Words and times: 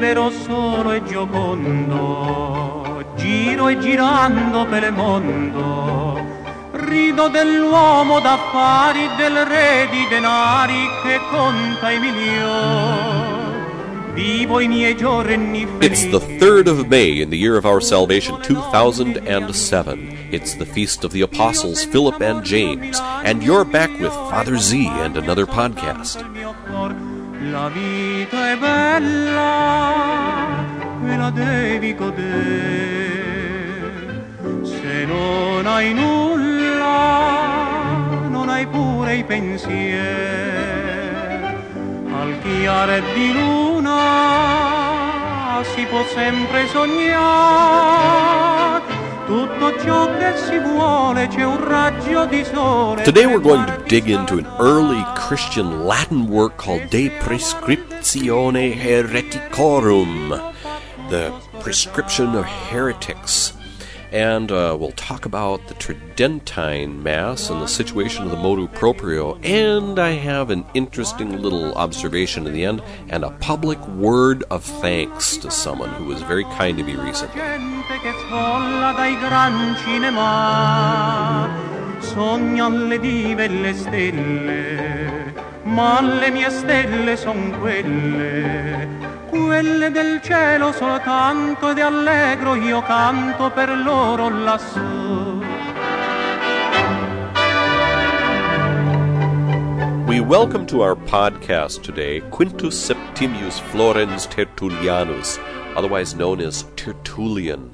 libero, 0.00 0.30
solo 0.30 0.92
e 0.92 1.02
giocondo, 1.04 3.04
giro 3.16 3.68
e 3.68 3.78
girando 3.78 4.64
per 4.64 4.84
il 4.84 4.94
mondo, 4.94 6.18
rido 6.72 7.28
dell'uomo 7.28 8.18
d'affari, 8.18 9.10
del 9.18 9.44
re 9.44 9.88
di 9.90 10.06
denari 10.08 10.88
che 11.02 11.20
conta 11.30 11.90
i 11.90 12.00
milioni. 12.00 13.48
It's 15.82 16.04
the 16.10 16.18
3rd 16.18 16.66
of 16.66 16.88
May 16.88 17.20
in 17.20 17.30
the 17.30 17.38
year 17.38 17.56
of 17.56 17.64
our 17.64 17.80
salvation, 17.80 18.40
2007. 18.42 20.16
It's 20.32 20.54
the 20.54 20.66
feast 20.66 21.04
of 21.04 21.12
the 21.12 21.22
apostles 21.22 21.84
Philip 21.84 22.20
and 22.20 22.44
James, 22.44 22.98
and 23.24 23.42
you're 23.42 23.64
back 23.64 23.90
with 24.00 24.12
Father 24.12 24.58
Z 24.58 24.88
and 24.88 25.16
another 25.16 25.46
podcast. 25.46 26.18
La 27.48 27.70
vita 27.70 28.50
è 28.50 28.56
bella 28.58 29.48
e 31.06 31.16
la 31.16 31.30
devi 31.30 31.94
godere. 31.94 32.18
Se 34.62 35.06
non 35.06 35.66
hai 35.66 35.94
nulla, 35.94 36.98
non 38.28 38.50
hai 38.50 38.66
pure 38.66 39.14
i 39.14 39.24
pensieri. 39.24 39.88
Al 42.12 42.38
chiare 42.42 43.02
di 43.14 43.32
luna 43.32 43.98
si 45.74 45.86
può 45.86 46.04
sempre 46.04 46.66
sognare. 46.66 48.20
Tutto 49.30 49.78
ciò 49.78 50.08
che 50.16 50.36
si 50.38 50.58
vuole 50.58 51.28
c'è 51.28 51.44
un 51.44 51.64
raggio 51.64 52.26
di 52.26 52.44
sole. 52.44 53.04
Today 53.04 53.26
we're 53.26 53.38
going 53.38 53.64
to 53.64 53.80
dig 53.86 54.08
into 54.08 54.38
an 54.38 54.46
early 54.58 55.04
Christian 55.14 55.84
Latin 55.86 56.28
work 56.28 56.56
called 56.56 56.88
De 56.88 57.10
Prescriptione 57.20 58.74
Hereticorum, 58.74 60.36
the 61.10 61.32
prescription 61.60 62.34
of 62.34 62.44
heretics 62.44 63.52
and 64.10 64.50
uh, 64.50 64.76
we'll 64.78 64.92
talk 64.92 65.24
about 65.24 65.66
the 65.68 65.74
Tridentine 65.74 67.02
Mass 67.02 67.50
and 67.50 67.60
the 67.60 67.66
situation 67.66 68.24
of 68.24 68.30
the 68.30 68.36
motu 68.36 68.68
proprio, 68.68 69.36
and 69.42 69.98
I 69.98 70.10
have 70.10 70.50
an 70.50 70.64
interesting 70.74 71.40
little 71.40 71.74
observation 71.74 72.46
in 72.46 72.52
the 72.52 72.64
end, 72.64 72.82
and 73.08 73.24
a 73.24 73.30
public 73.38 73.78
word 73.88 74.44
of 74.50 74.64
thanks 74.64 75.36
to 75.38 75.50
someone 75.50 75.90
who 75.90 76.04
was 76.04 76.22
very 76.22 76.44
kind 76.44 76.78
to 76.78 76.84
me 76.84 76.96
recently. 76.96 77.40
Sognan 82.02 82.88
le 82.88 82.98
dive 82.98 83.46
le 83.48 83.74
stelle, 83.74 85.32
ma 85.64 86.00
le 86.00 86.30
mie 86.30 86.50
stelle 86.50 87.16
son 87.16 87.52
quelle 87.60 89.09
quelle 89.30 89.90
del 89.92 90.20
cielo 90.20 90.72
soltanto 90.72 91.70
ed 91.70 91.78
allegro 91.78 92.56
io 92.56 92.82
canto 92.82 93.50
per 93.50 93.70
loro 93.70 94.28
lassù. 94.28 95.38
We 100.06 100.18
welcome 100.18 100.66
to 100.66 100.82
our 100.82 100.96
podcast 100.96 101.82
today 101.82 102.20
Quintus 102.30 102.74
Septimius 102.76 103.60
Florens 103.70 104.26
Tertullianus, 104.26 105.38
otherwise 105.76 106.16
known 106.16 106.40
as 106.40 106.64
Tertullian. 106.74 107.70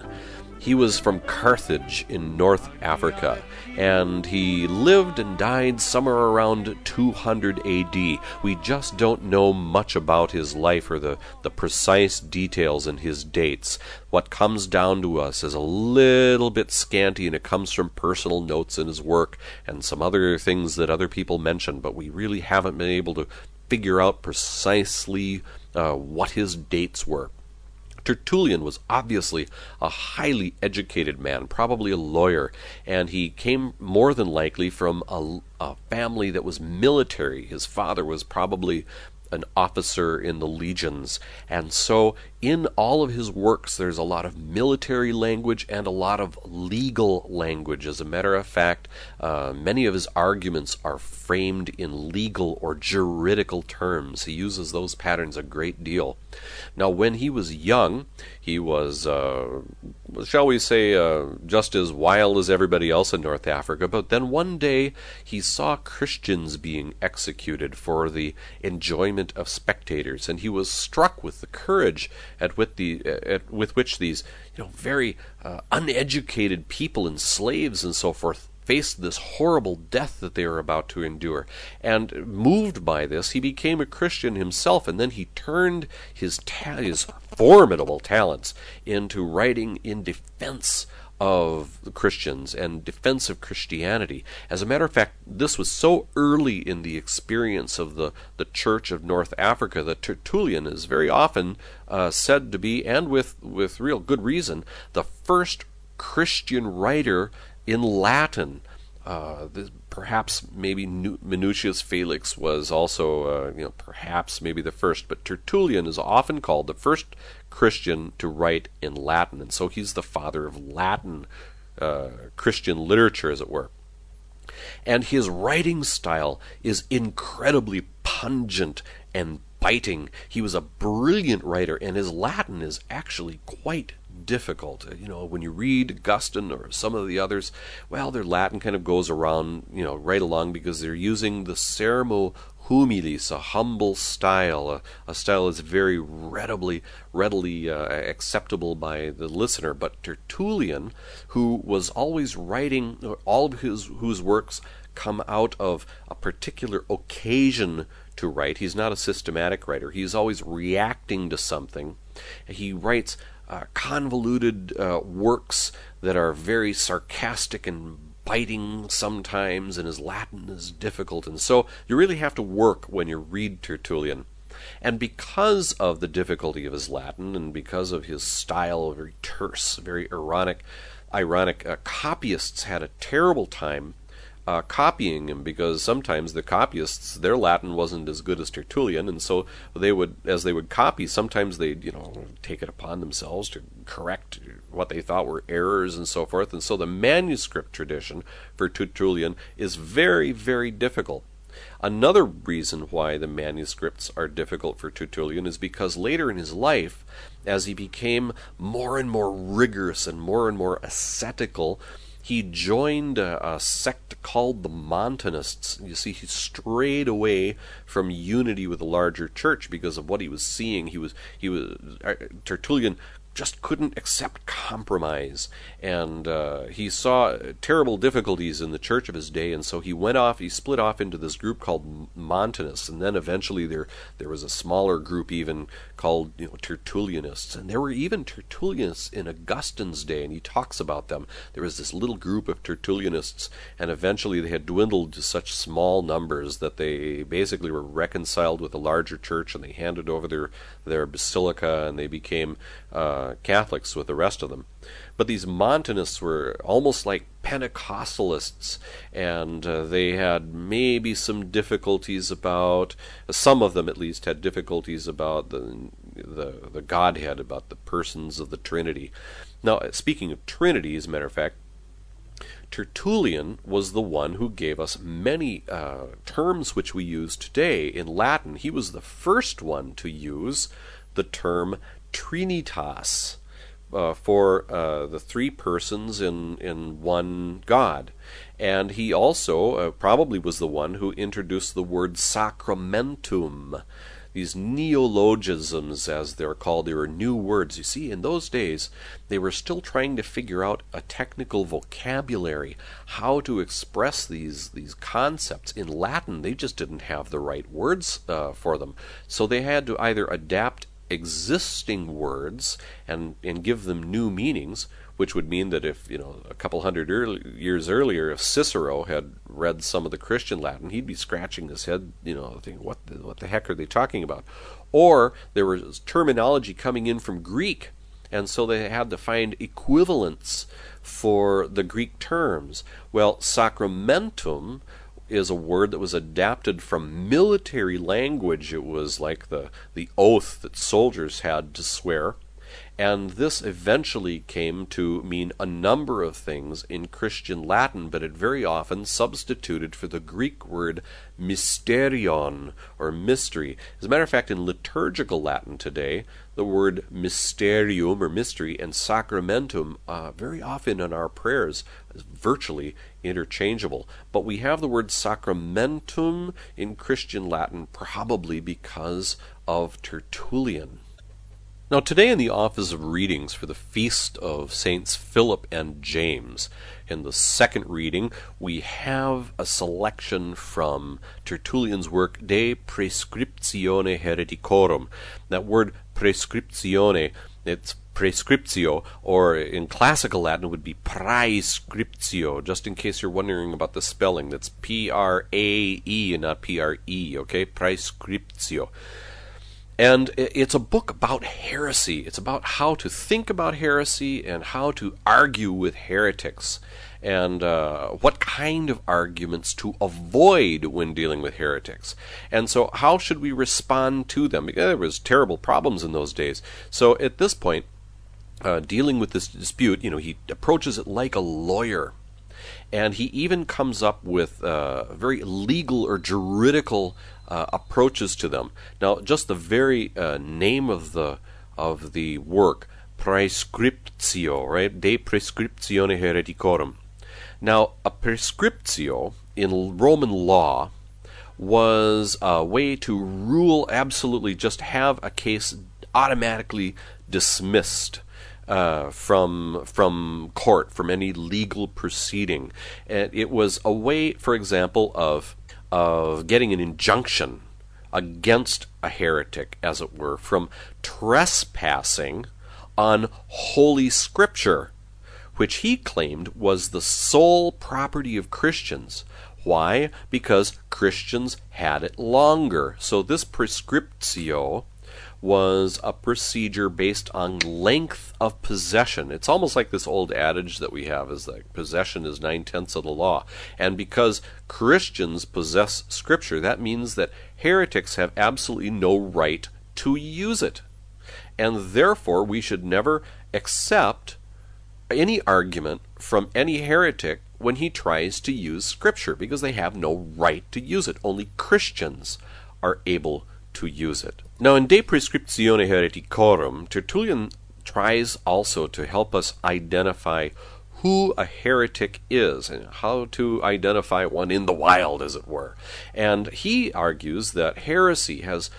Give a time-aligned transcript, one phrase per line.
[0.59, 3.39] He was from Carthage in North Africa,
[3.77, 8.19] and he lived and died somewhere around 200 AD.
[8.43, 13.23] We just don't know much about his life or the, the precise details and his
[13.23, 13.79] dates.
[14.11, 18.41] What comes down to us is a little bit scanty, and it comes from personal
[18.41, 22.41] notes in his work and some other things that other people mention, but we really
[22.41, 23.27] haven't been able to
[23.69, 25.43] figure out precisely
[25.75, 27.31] uh, what his dates were.
[28.07, 29.49] Tertullian was obviously
[29.83, 32.53] a highly educated man, probably a lawyer,
[32.87, 37.45] and he came more than likely from a, a family that was military.
[37.45, 38.87] His father was probably
[39.33, 41.19] an officer in the legions.
[41.49, 42.15] And so,
[42.47, 46.39] in all of his works, there's a lot of military language and a lot of
[46.45, 47.89] legal language.
[47.89, 48.87] As a matter of fact,
[49.19, 54.27] uh, many of his arguments are framed in legal or juridical terms.
[54.27, 56.19] He uses those patterns a great deal.
[56.77, 58.07] Now, when he was young,
[58.41, 59.63] he was, uh,
[60.25, 63.89] shall we say, uh, just as wild as everybody else in North Africa.
[63.89, 64.93] But then one day
[65.25, 71.41] he saw Christians being executed for the enjoyment of spectators, and he was struck with
[71.41, 72.09] the courage
[72.41, 74.25] at, with, the, at, with which these
[74.57, 80.19] you know, very uh, uneducated people and slaves and so forth faced this horrible death
[80.19, 81.47] that they were about to endure.
[81.81, 86.77] And moved by this, he became a Christian himself, and then he turned his, ta-
[86.77, 88.55] his formidable talents
[88.85, 90.87] into writing in defense
[91.21, 94.25] of Christians and defense of Christianity.
[94.51, 98.45] As a matter of fact, this was so early in the experience of the, the
[98.45, 101.57] Church of North Africa that Tertullian is very often
[101.89, 105.65] uh, said to be, and with, with real good reason, the first
[105.97, 107.31] Christian writer
[107.67, 108.61] in Latin.
[109.07, 115.07] Uh, this, perhaps maybe Minucius Felix was also, uh, you know, perhaps maybe the first,
[115.07, 117.15] but Tertullian is often called the first
[117.49, 121.27] Christian to write in Latin, and so he's the father of Latin
[121.81, 123.71] uh, Christian literature, as it were.
[124.85, 128.83] And his writing style is incredibly pungent
[129.15, 130.09] and biting.
[130.29, 133.93] He was a brilliant writer, and his Latin is actually quite
[134.25, 134.87] difficult.
[134.99, 137.53] You know, when you read Augustine or some of the others,
[137.91, 141.55] well, their Latin kind of goes around, you know, right along because they're using the
[141.55, 142.35] sermo
[142.69, 146.83] humilis, a humble style, a, a style that's very readily,
[147.13, 149.75] readily uh, acceptable by the listener.
[149.75, 150.93] But Tertullian,
[151.29, 154.61] who was always writing, all of his whose works
[154.95, 157.87] come out of a particular occasion
[158.17, 158.59] to write.
[158.59, 159.91] He's not a systematic writer.
[159.91, 161.97] He's always reacting to something.
[162.47, 163.17] He writes
[163.49, 170.71] uh, convoluted uh, works that are very sarcastic and biting sometimes, and his Latin is
[170.73, 171.27] difficult.
[171.27, 174.27] And so you really have to work when you read Tertullian.
[174.83, 179.77] And because of the difficulty of his Latin, and because of his style, very terse,
[179.77, 180.65] very ironic,
[181.15, 183.95] ironic, uh, copyists had a terrible time
[184.47, 189.21] uh, copying him because sometimes the copyists their Latin wasn't as good as Tertullian, and
[189.21, 193.49] so they would, as they would copy, sometimes they'd you know take it upon themselves
[193.51, 194.39] to correct
[194.71, 198.23] what they thought were errors and so forth, and so the manuscript tradition
[198.57, 201.25] for Tertullian is very very difficult.
[201.81, 207.05] Another reason why the manuscripts are difficult for Tertullian is because later in his life,
[207.47, 211.81] as he became more and more rigorous and more and more ascetical,
[212.27, 215.79] he joined a, a, sect called the Montanists.
[215.81, 220.29] You see, he strayed away from unity with the larger church because of what he
[220.29, 220.89] was seeing.
[220.89, 222.15] He was he was uh,
[222.45, 222.99] Tertullian
[223.37, 225.49] just couldn't accept compromise.
[225.83, 229.93] And uh, he saw terrible difficulties in the church of his day, and so he
[229.93, 233.87] went off, he split off into this group called Montanists, and then eventually there,
[234.17, 235.67] there was a smaller group even
[235.99, 237.55] called you know, Tertullianists.
[237.55, 241.27] And there were even Tertullianists in Augustine's day, and he talks about them.
[241.53, 246.01] There was this little group of Tertullianists, and eventually they had dwindled to such small
[246.03, 250.51] numbers that they basically were reconciled with the larger church, and they handed over their,
[250.87, 252.57] their basilica, and they became
[252.93, 254.67] uh, Catholics with the rest of them.
[255.17, 258.79] But these Montanists were almost like Pentecostalists,
[259.13, 262.97] and uh, they had maybe some difficulties about,
[263.31, 268.39] some of them at least had difficulties about the, the, the Godhead, about the persons
[268.41, 269.13] of the Trinity.
[269.63, 271.57] Now, speaking of Trinity, as a matter of fact,
[272.71, 278.07] Tertullian was the one who gave us many uh, terms which we use today in
[278.07, 278.57] Latin.
[278.57, 280.69] He was the first one to use
[281.15, 281.79] the term
[282.17, 283.37] Trinitas
[283.93, 288.13] uh, for uh, the three persons in, in one God.
[288.59, 293.83] And he also uh, probably was the one who introduced the word sacramentum.
[294.33, 297.79] These neologisms, as they're called, they were new words.
[297.79, 298.91] You see, in those days,
[299.29, 302.77] they were still trying to figure out a technical vocabulary,
[303.07, 306.43] how to express these these concepts in Latin.
[306.43, 308.95] They just didn't have the right words uh, for them,
[309.27, 315.35] so they had to either adapt existing words and, and give them new meanings, which
[315.35, 319.35] would mean that if, you know, a couple hundred early, years earlier, if Cicero had
[319.49, 323.05] read some of the Christian Latin, he'd be scratching his head, you know, thinking, what
[323.07, 324.45] the, what the heck are they talking about?
[324.93, 327.91] Or there was terminology coming in from Greek,
[328.31, 330.67] and so they had to find equivalents
[331.01, 332.85] for the Greek terms.
[333.13, 334.83] Well, sacramentum
[335.29, 338.73] is a word that was adapted from military language.
[338.73, 342.37] It was like the, the oath that soldiers had to swear.
[342.99, 348.33] And this eventually came to mean a number of things in Christian Latin, but it
[348.33, 351.03] very often substituted for the Greek word
[351.39, 353.77] mysterion, or mystery.
[353.99, 356.25] As a matter of fact, in liturgical Latin today,
[356.57, 362.97] the word mysterium, or mystery, and sacramentum, uh, very often in our prayers, is virtually
[363.23, 364.09] interchangeable.
[364.33, 369.37] But we have the word sacramentum in Christian Latin probably because
[369.69, 371.01] of Tertullian.
[371.89, 376.69] Now, today in the office of readings for the feast of Saints Philip and James,
[377.07, 385.07] in the second reading, we have a selection from Tertullian's work De Prescriptione Hereticorum.
[385.49, 387.31] That word prescriptione,
[387.65, 393.73] it's prescriptio, or in classical Latin it would be praescriptio, just in case you're wondering
[393.73, 394.49] about the spelling.
[394.49, 397.67] That's P R A E and not P R E, okay?
[397.67, 398.89] Praescriptio.
[399.99, 402.21] And it's a book about heresy.
[402.21, 406.81] It's about how to think about heresy and how to argue with heretics
[407.27, 412.15] and uh, what kind of arguments to avoid when dealing with heretics.
[412.53, 414.67] And so, how should we respond to them?
[414.67, 416.63] Because there was terrible problems in those days.
[416.89, 417.85] So, at this point,
[418.63, 422.13] uh, dealing with this dispute, you know, he approaches it like a lawyer.
[422.93, 427.17] And he even comes up with uh, very legal or juridical
[427.49, 428.71] uh, approaches to them.
[429.01, 431.39] Now, just the very uh, name of the
[431.77, 435.01] of the work, prescriptio, right?
[435.01, 436.95] De prescriptione hereticorum.
[437.67, 440.93] Now, a prescriptio in Roman law
[441.59, 445.75] was a way to rule absolutely, just have a case
[446.15, 446.95] automatically
[447.29, 448.21] dismissed.
[448.69, 452.73] Uh, from from court, from any legal proceeding,
[453.07, 455.55] and it was a way, for example, of
[455.93, 457.61] of getting an injunction
[458.13, 460.69] against a heretic, as it were, from
[461.01, 462.47] trespassing
[462.99, 464.91] on Holy Scripture,
[465.57, 469.25] which he claimed was the sole property of Christians.
[469.65, 470.11] Why?
[470.31, 472.97] Because Christians had it longer.
[472.99, 474.85] So this prescriptio
[475.41, 479.31] was a procedure based on length of possession.
[479.31, 482.97] It's almost like this old adage that we have is that possession is nine tenths
[482.97, 483.45] of the law.
[483.79, 490.63] And because Christians possess Scripture, that means that heretics have absolutely no right to use
[490.63, 490.83] it.
[491.59, 493.23] And therefore, we should never
[493.53, 494.37] accept
[495.11, 500.27] any argument from any heretic when he tries to use Scripture because they have no
[500.37, 501.17] right to use it.
[501.25, 502.39] Only Christians
[502.83, 504.43] are able to use it.
[504.59, 507.51] Now, in De Prescriptione Hereticorum, Tertullian
[507.85, 510.51] tries also to help us identify
[511.03, 515.77] who a heretic is and how to identify one in the wild, as it were.
[516.15, 518.71] And he argues that heresy has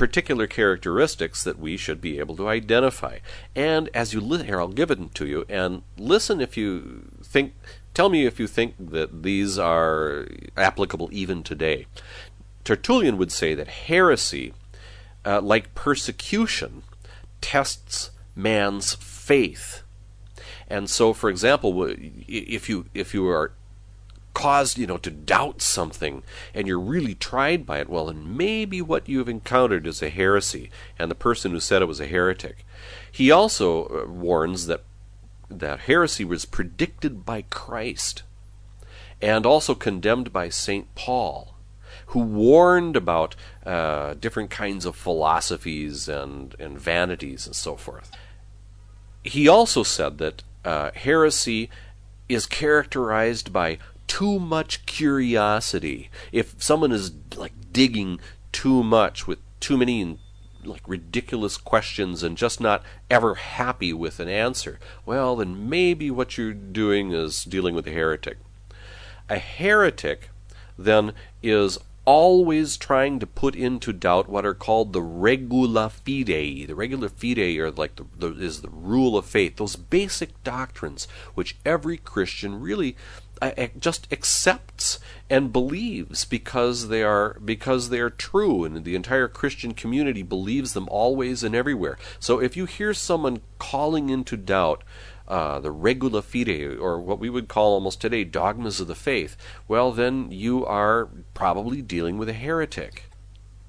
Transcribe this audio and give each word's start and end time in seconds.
particular 0.00 0.46
characteristics 0.46 1.44
that 1.44 1.58
we 1.58 1.76
should 1.76 2.00
be 2.00 2.18
able 2.18 2.34
to 2.34 2.48
identify. 2.48 3.18
And 3.54 3.90
as 3.92 4.14
you 4.14 4.20
listen 4.22 4.46
here, 4.46 4.58
I'll 4.58 4.68
give 4.68 4.90
it 4.90 5.14
to 5.14 5.26
you 5.26 5.44
and 5.46 5.82
listen 5.98 6.40
if 6.40 6.56
you 6.56 7.10
think. 7.22 7.52
Tell 7.92 8.08
me 8.08 8.24
if 8.24 8.40
you 8.40 8.46
think 8.46 8.76
that 8.78 9.22
these 9.22 9.58
are 9.58 10.26
applicable 10.56 11.10
even 11.12 11.42
today. 11.42 11.84
Tertullian 12.64 13.18
would 13.18 13.30
say 13.30 13.54
that 13.54 13.68
heresy, 13.68 14.54
uh, 15.26 15.42
like 15.42 15.74
persecution, 15.74 16.82
tests 17.42 18.10
man's 18.34 18.94
faith. 18.94 19.82
And 20.66 20.88
so, 20.88 21.12
for 21.12 21.28
example, 21.28 21.86
if 22.26 22.70
you 22.70 22.86
if 22.94 23.12
you 23.12 23.28
are 23.28 23.52
caused 24.34 24.78
you 24.78 24.86
know 24.86 24.98
to 24.98 25.10
doubt 25.10 25.62
something 25.62 26.22
and 26.54 26.66
you're 26.66 26.80
really 26.80 27.14
tried 27.14 27.66
by 27.66 27.78
it, 27.78 27.88
well, 27.88 28.06
then 28.06 28.36
maybe 28.36 28.80
what 28.80 29.08
you've 29.08 29.28
encountered 29.28 29.86
is 29.86 30.02
a 30.02 30.10
heresy, 30.10 30.70
and 30.98 31.10
the 31.10 31.14
person 31.14 31.52
who 31.52 31.60
said 31.60 31.82
it 31.82 31.86
was 31.86 32.00
a 32.00 32.06
heretic. 32.06 32.64
He 33.10 33.30
also 33.30 33.86
uh, 33.86 34.10
warns 34.10 34.66
that 34.66 34.84
that 35.48 35.80
heresy 35.80 36.24
was 36.24 36.44
predicted 36.44 37.24
by 37.26 37.42
Christ 37.42 38.22
and 39.20 39.44
also 39.44 39.74
condemned 39.74 40.32
by 40.32 40.48
Saint 40.48 40.94
Paul 40.94 41.54
who 42.10 42.20
warned 42.20 42.96
about 42.96 43.36
uh, 43.64 44.14
different 44.14 44.50
kinds 44.50 44.84
of 44.84 44.96
philosophies 44.96 46.08
and, 46.08 46.56
and 46.58 46.78
vanities 46.78 47.46
and 47.46 47.54
so 47.54 47.76
forth. 47.76 48.10
He 49.22 49.46
also 49.46 49.84
said 49.84 50.18
that 50.18 50.42
uh, 50.64 50.90
heresy 50.94 51.70
is 52.28 52.46
characterized 52.46 53.52
by 53.52 53.78
too 54.10 54.40
much 54.40 54.84
curiosity. 54.86 56.10
If 56.32 56.60
someone 56.60 56.90
is 56.90 57.12
like 57.36 57.52
digging 57.72 58.18
too 58.50 58.82
much 58.82 59.28
with 59.28 59.38
too 59.60 59.78
many 59.78 60.18
like 60.64 60.82
ridiculous 60.88 61.56
questions 61.56 62.24
and 62.24 62.36
just 62.36 62.60
not 62.60 62.82
ever 63.08 63.36
happy 63.36 63.92
with 63.92 64.18
an 64.18 64.28
answer, 64.28 64.80
well, 65.06 65.36
then 65.36 65.68
maybe 65.70 66.10
what 66.10 66.36
you're 66.36 66.52
doing 66.52 67.12
is 67.12 67.44
dealing 67.44 67.76
with 67.76 67.86
a 67.86 67.92
heretic. 67.92 68.38
A 69.28 69.38
heretic 69.38 70.30
then 70.76 71.12
is 71.40 71.78
always 72.04 72.76
trying 72.76 73.20
to 73.20 73.26
put 73.28 73.54
into 73.54 73.92
doubt 73.92 74.28
what 74.28 74.44
are 74.44 74.54
called 74.54 74.92
the 74.92 75.02
regula 75.02 75.88
fidei. 76.04 76.66
The 76.66 76.74
regula 76.74 77.08
fidei 77.08 77.58
are 77.58 77.70
like 77.70 77.94
the, 77.94 78.06
the, 78.18 78.32
is 78.42 78.62
the 78.62 78.70
rule 78.70 79.16
of 79.16 79.26
faith, 79.26 79.56
those 79.56 79.76
basic 79.76 80.42
doctrines 80.42 81.06
which 81.34 81.56
every 81.64 81.96
Christian 81.96 82.60
really 82.60 82.96
just 83.78 84.06
accepts 84.12 84.98
and 85.28 85.52
believes 85.52 86.24
because 86.24 86.88
they 86.88 87.02
are 87.02 87.38
because 87.44 87.88
they 87.88 88.00
are 88.00 88.10
true 88.10 88.64
and 88.64 88.84
the 88.84 88.94
entire 88.94 89.28
Christian 89.28 89.72
community 89.72 90.22
believes 90.22 90.74
them 90.74 90.88
always 90.90 91.42
and 91.42 91.54
everywhere. 91.54 91.98
So 92.18 92.40
if 92.40 92.56
you 92.56 92.66
hear 92.66 92.92
someone 92.92 93.40
calling 93.58 94.10
into 94.10 94.36
doubt 94.36 94.84
uh, 95.30 95.60
the 95.60 95.70
regula 95.70 96.22
fidei, 96.22 96.78
or 96.78 97.00
what 97.00 97.20
we 97.20 97.30
would 97.30 97.46
call 97.46 97.74
almost 97.74 98.00
today 98.00 98.24
dogmas 98.24 98.80
of 98.80 98.88
the 98.88 98.96
faith, 98.96 99.36
well, 99.68 99.92
then 99.92 100.32
you 100.32 100.66
are 100.66 101.08
probably 101.34 101.80
dealing 101.80 102.18
with 102.18 102.28
a 102.28 102.32
heretic. 102.32 103.04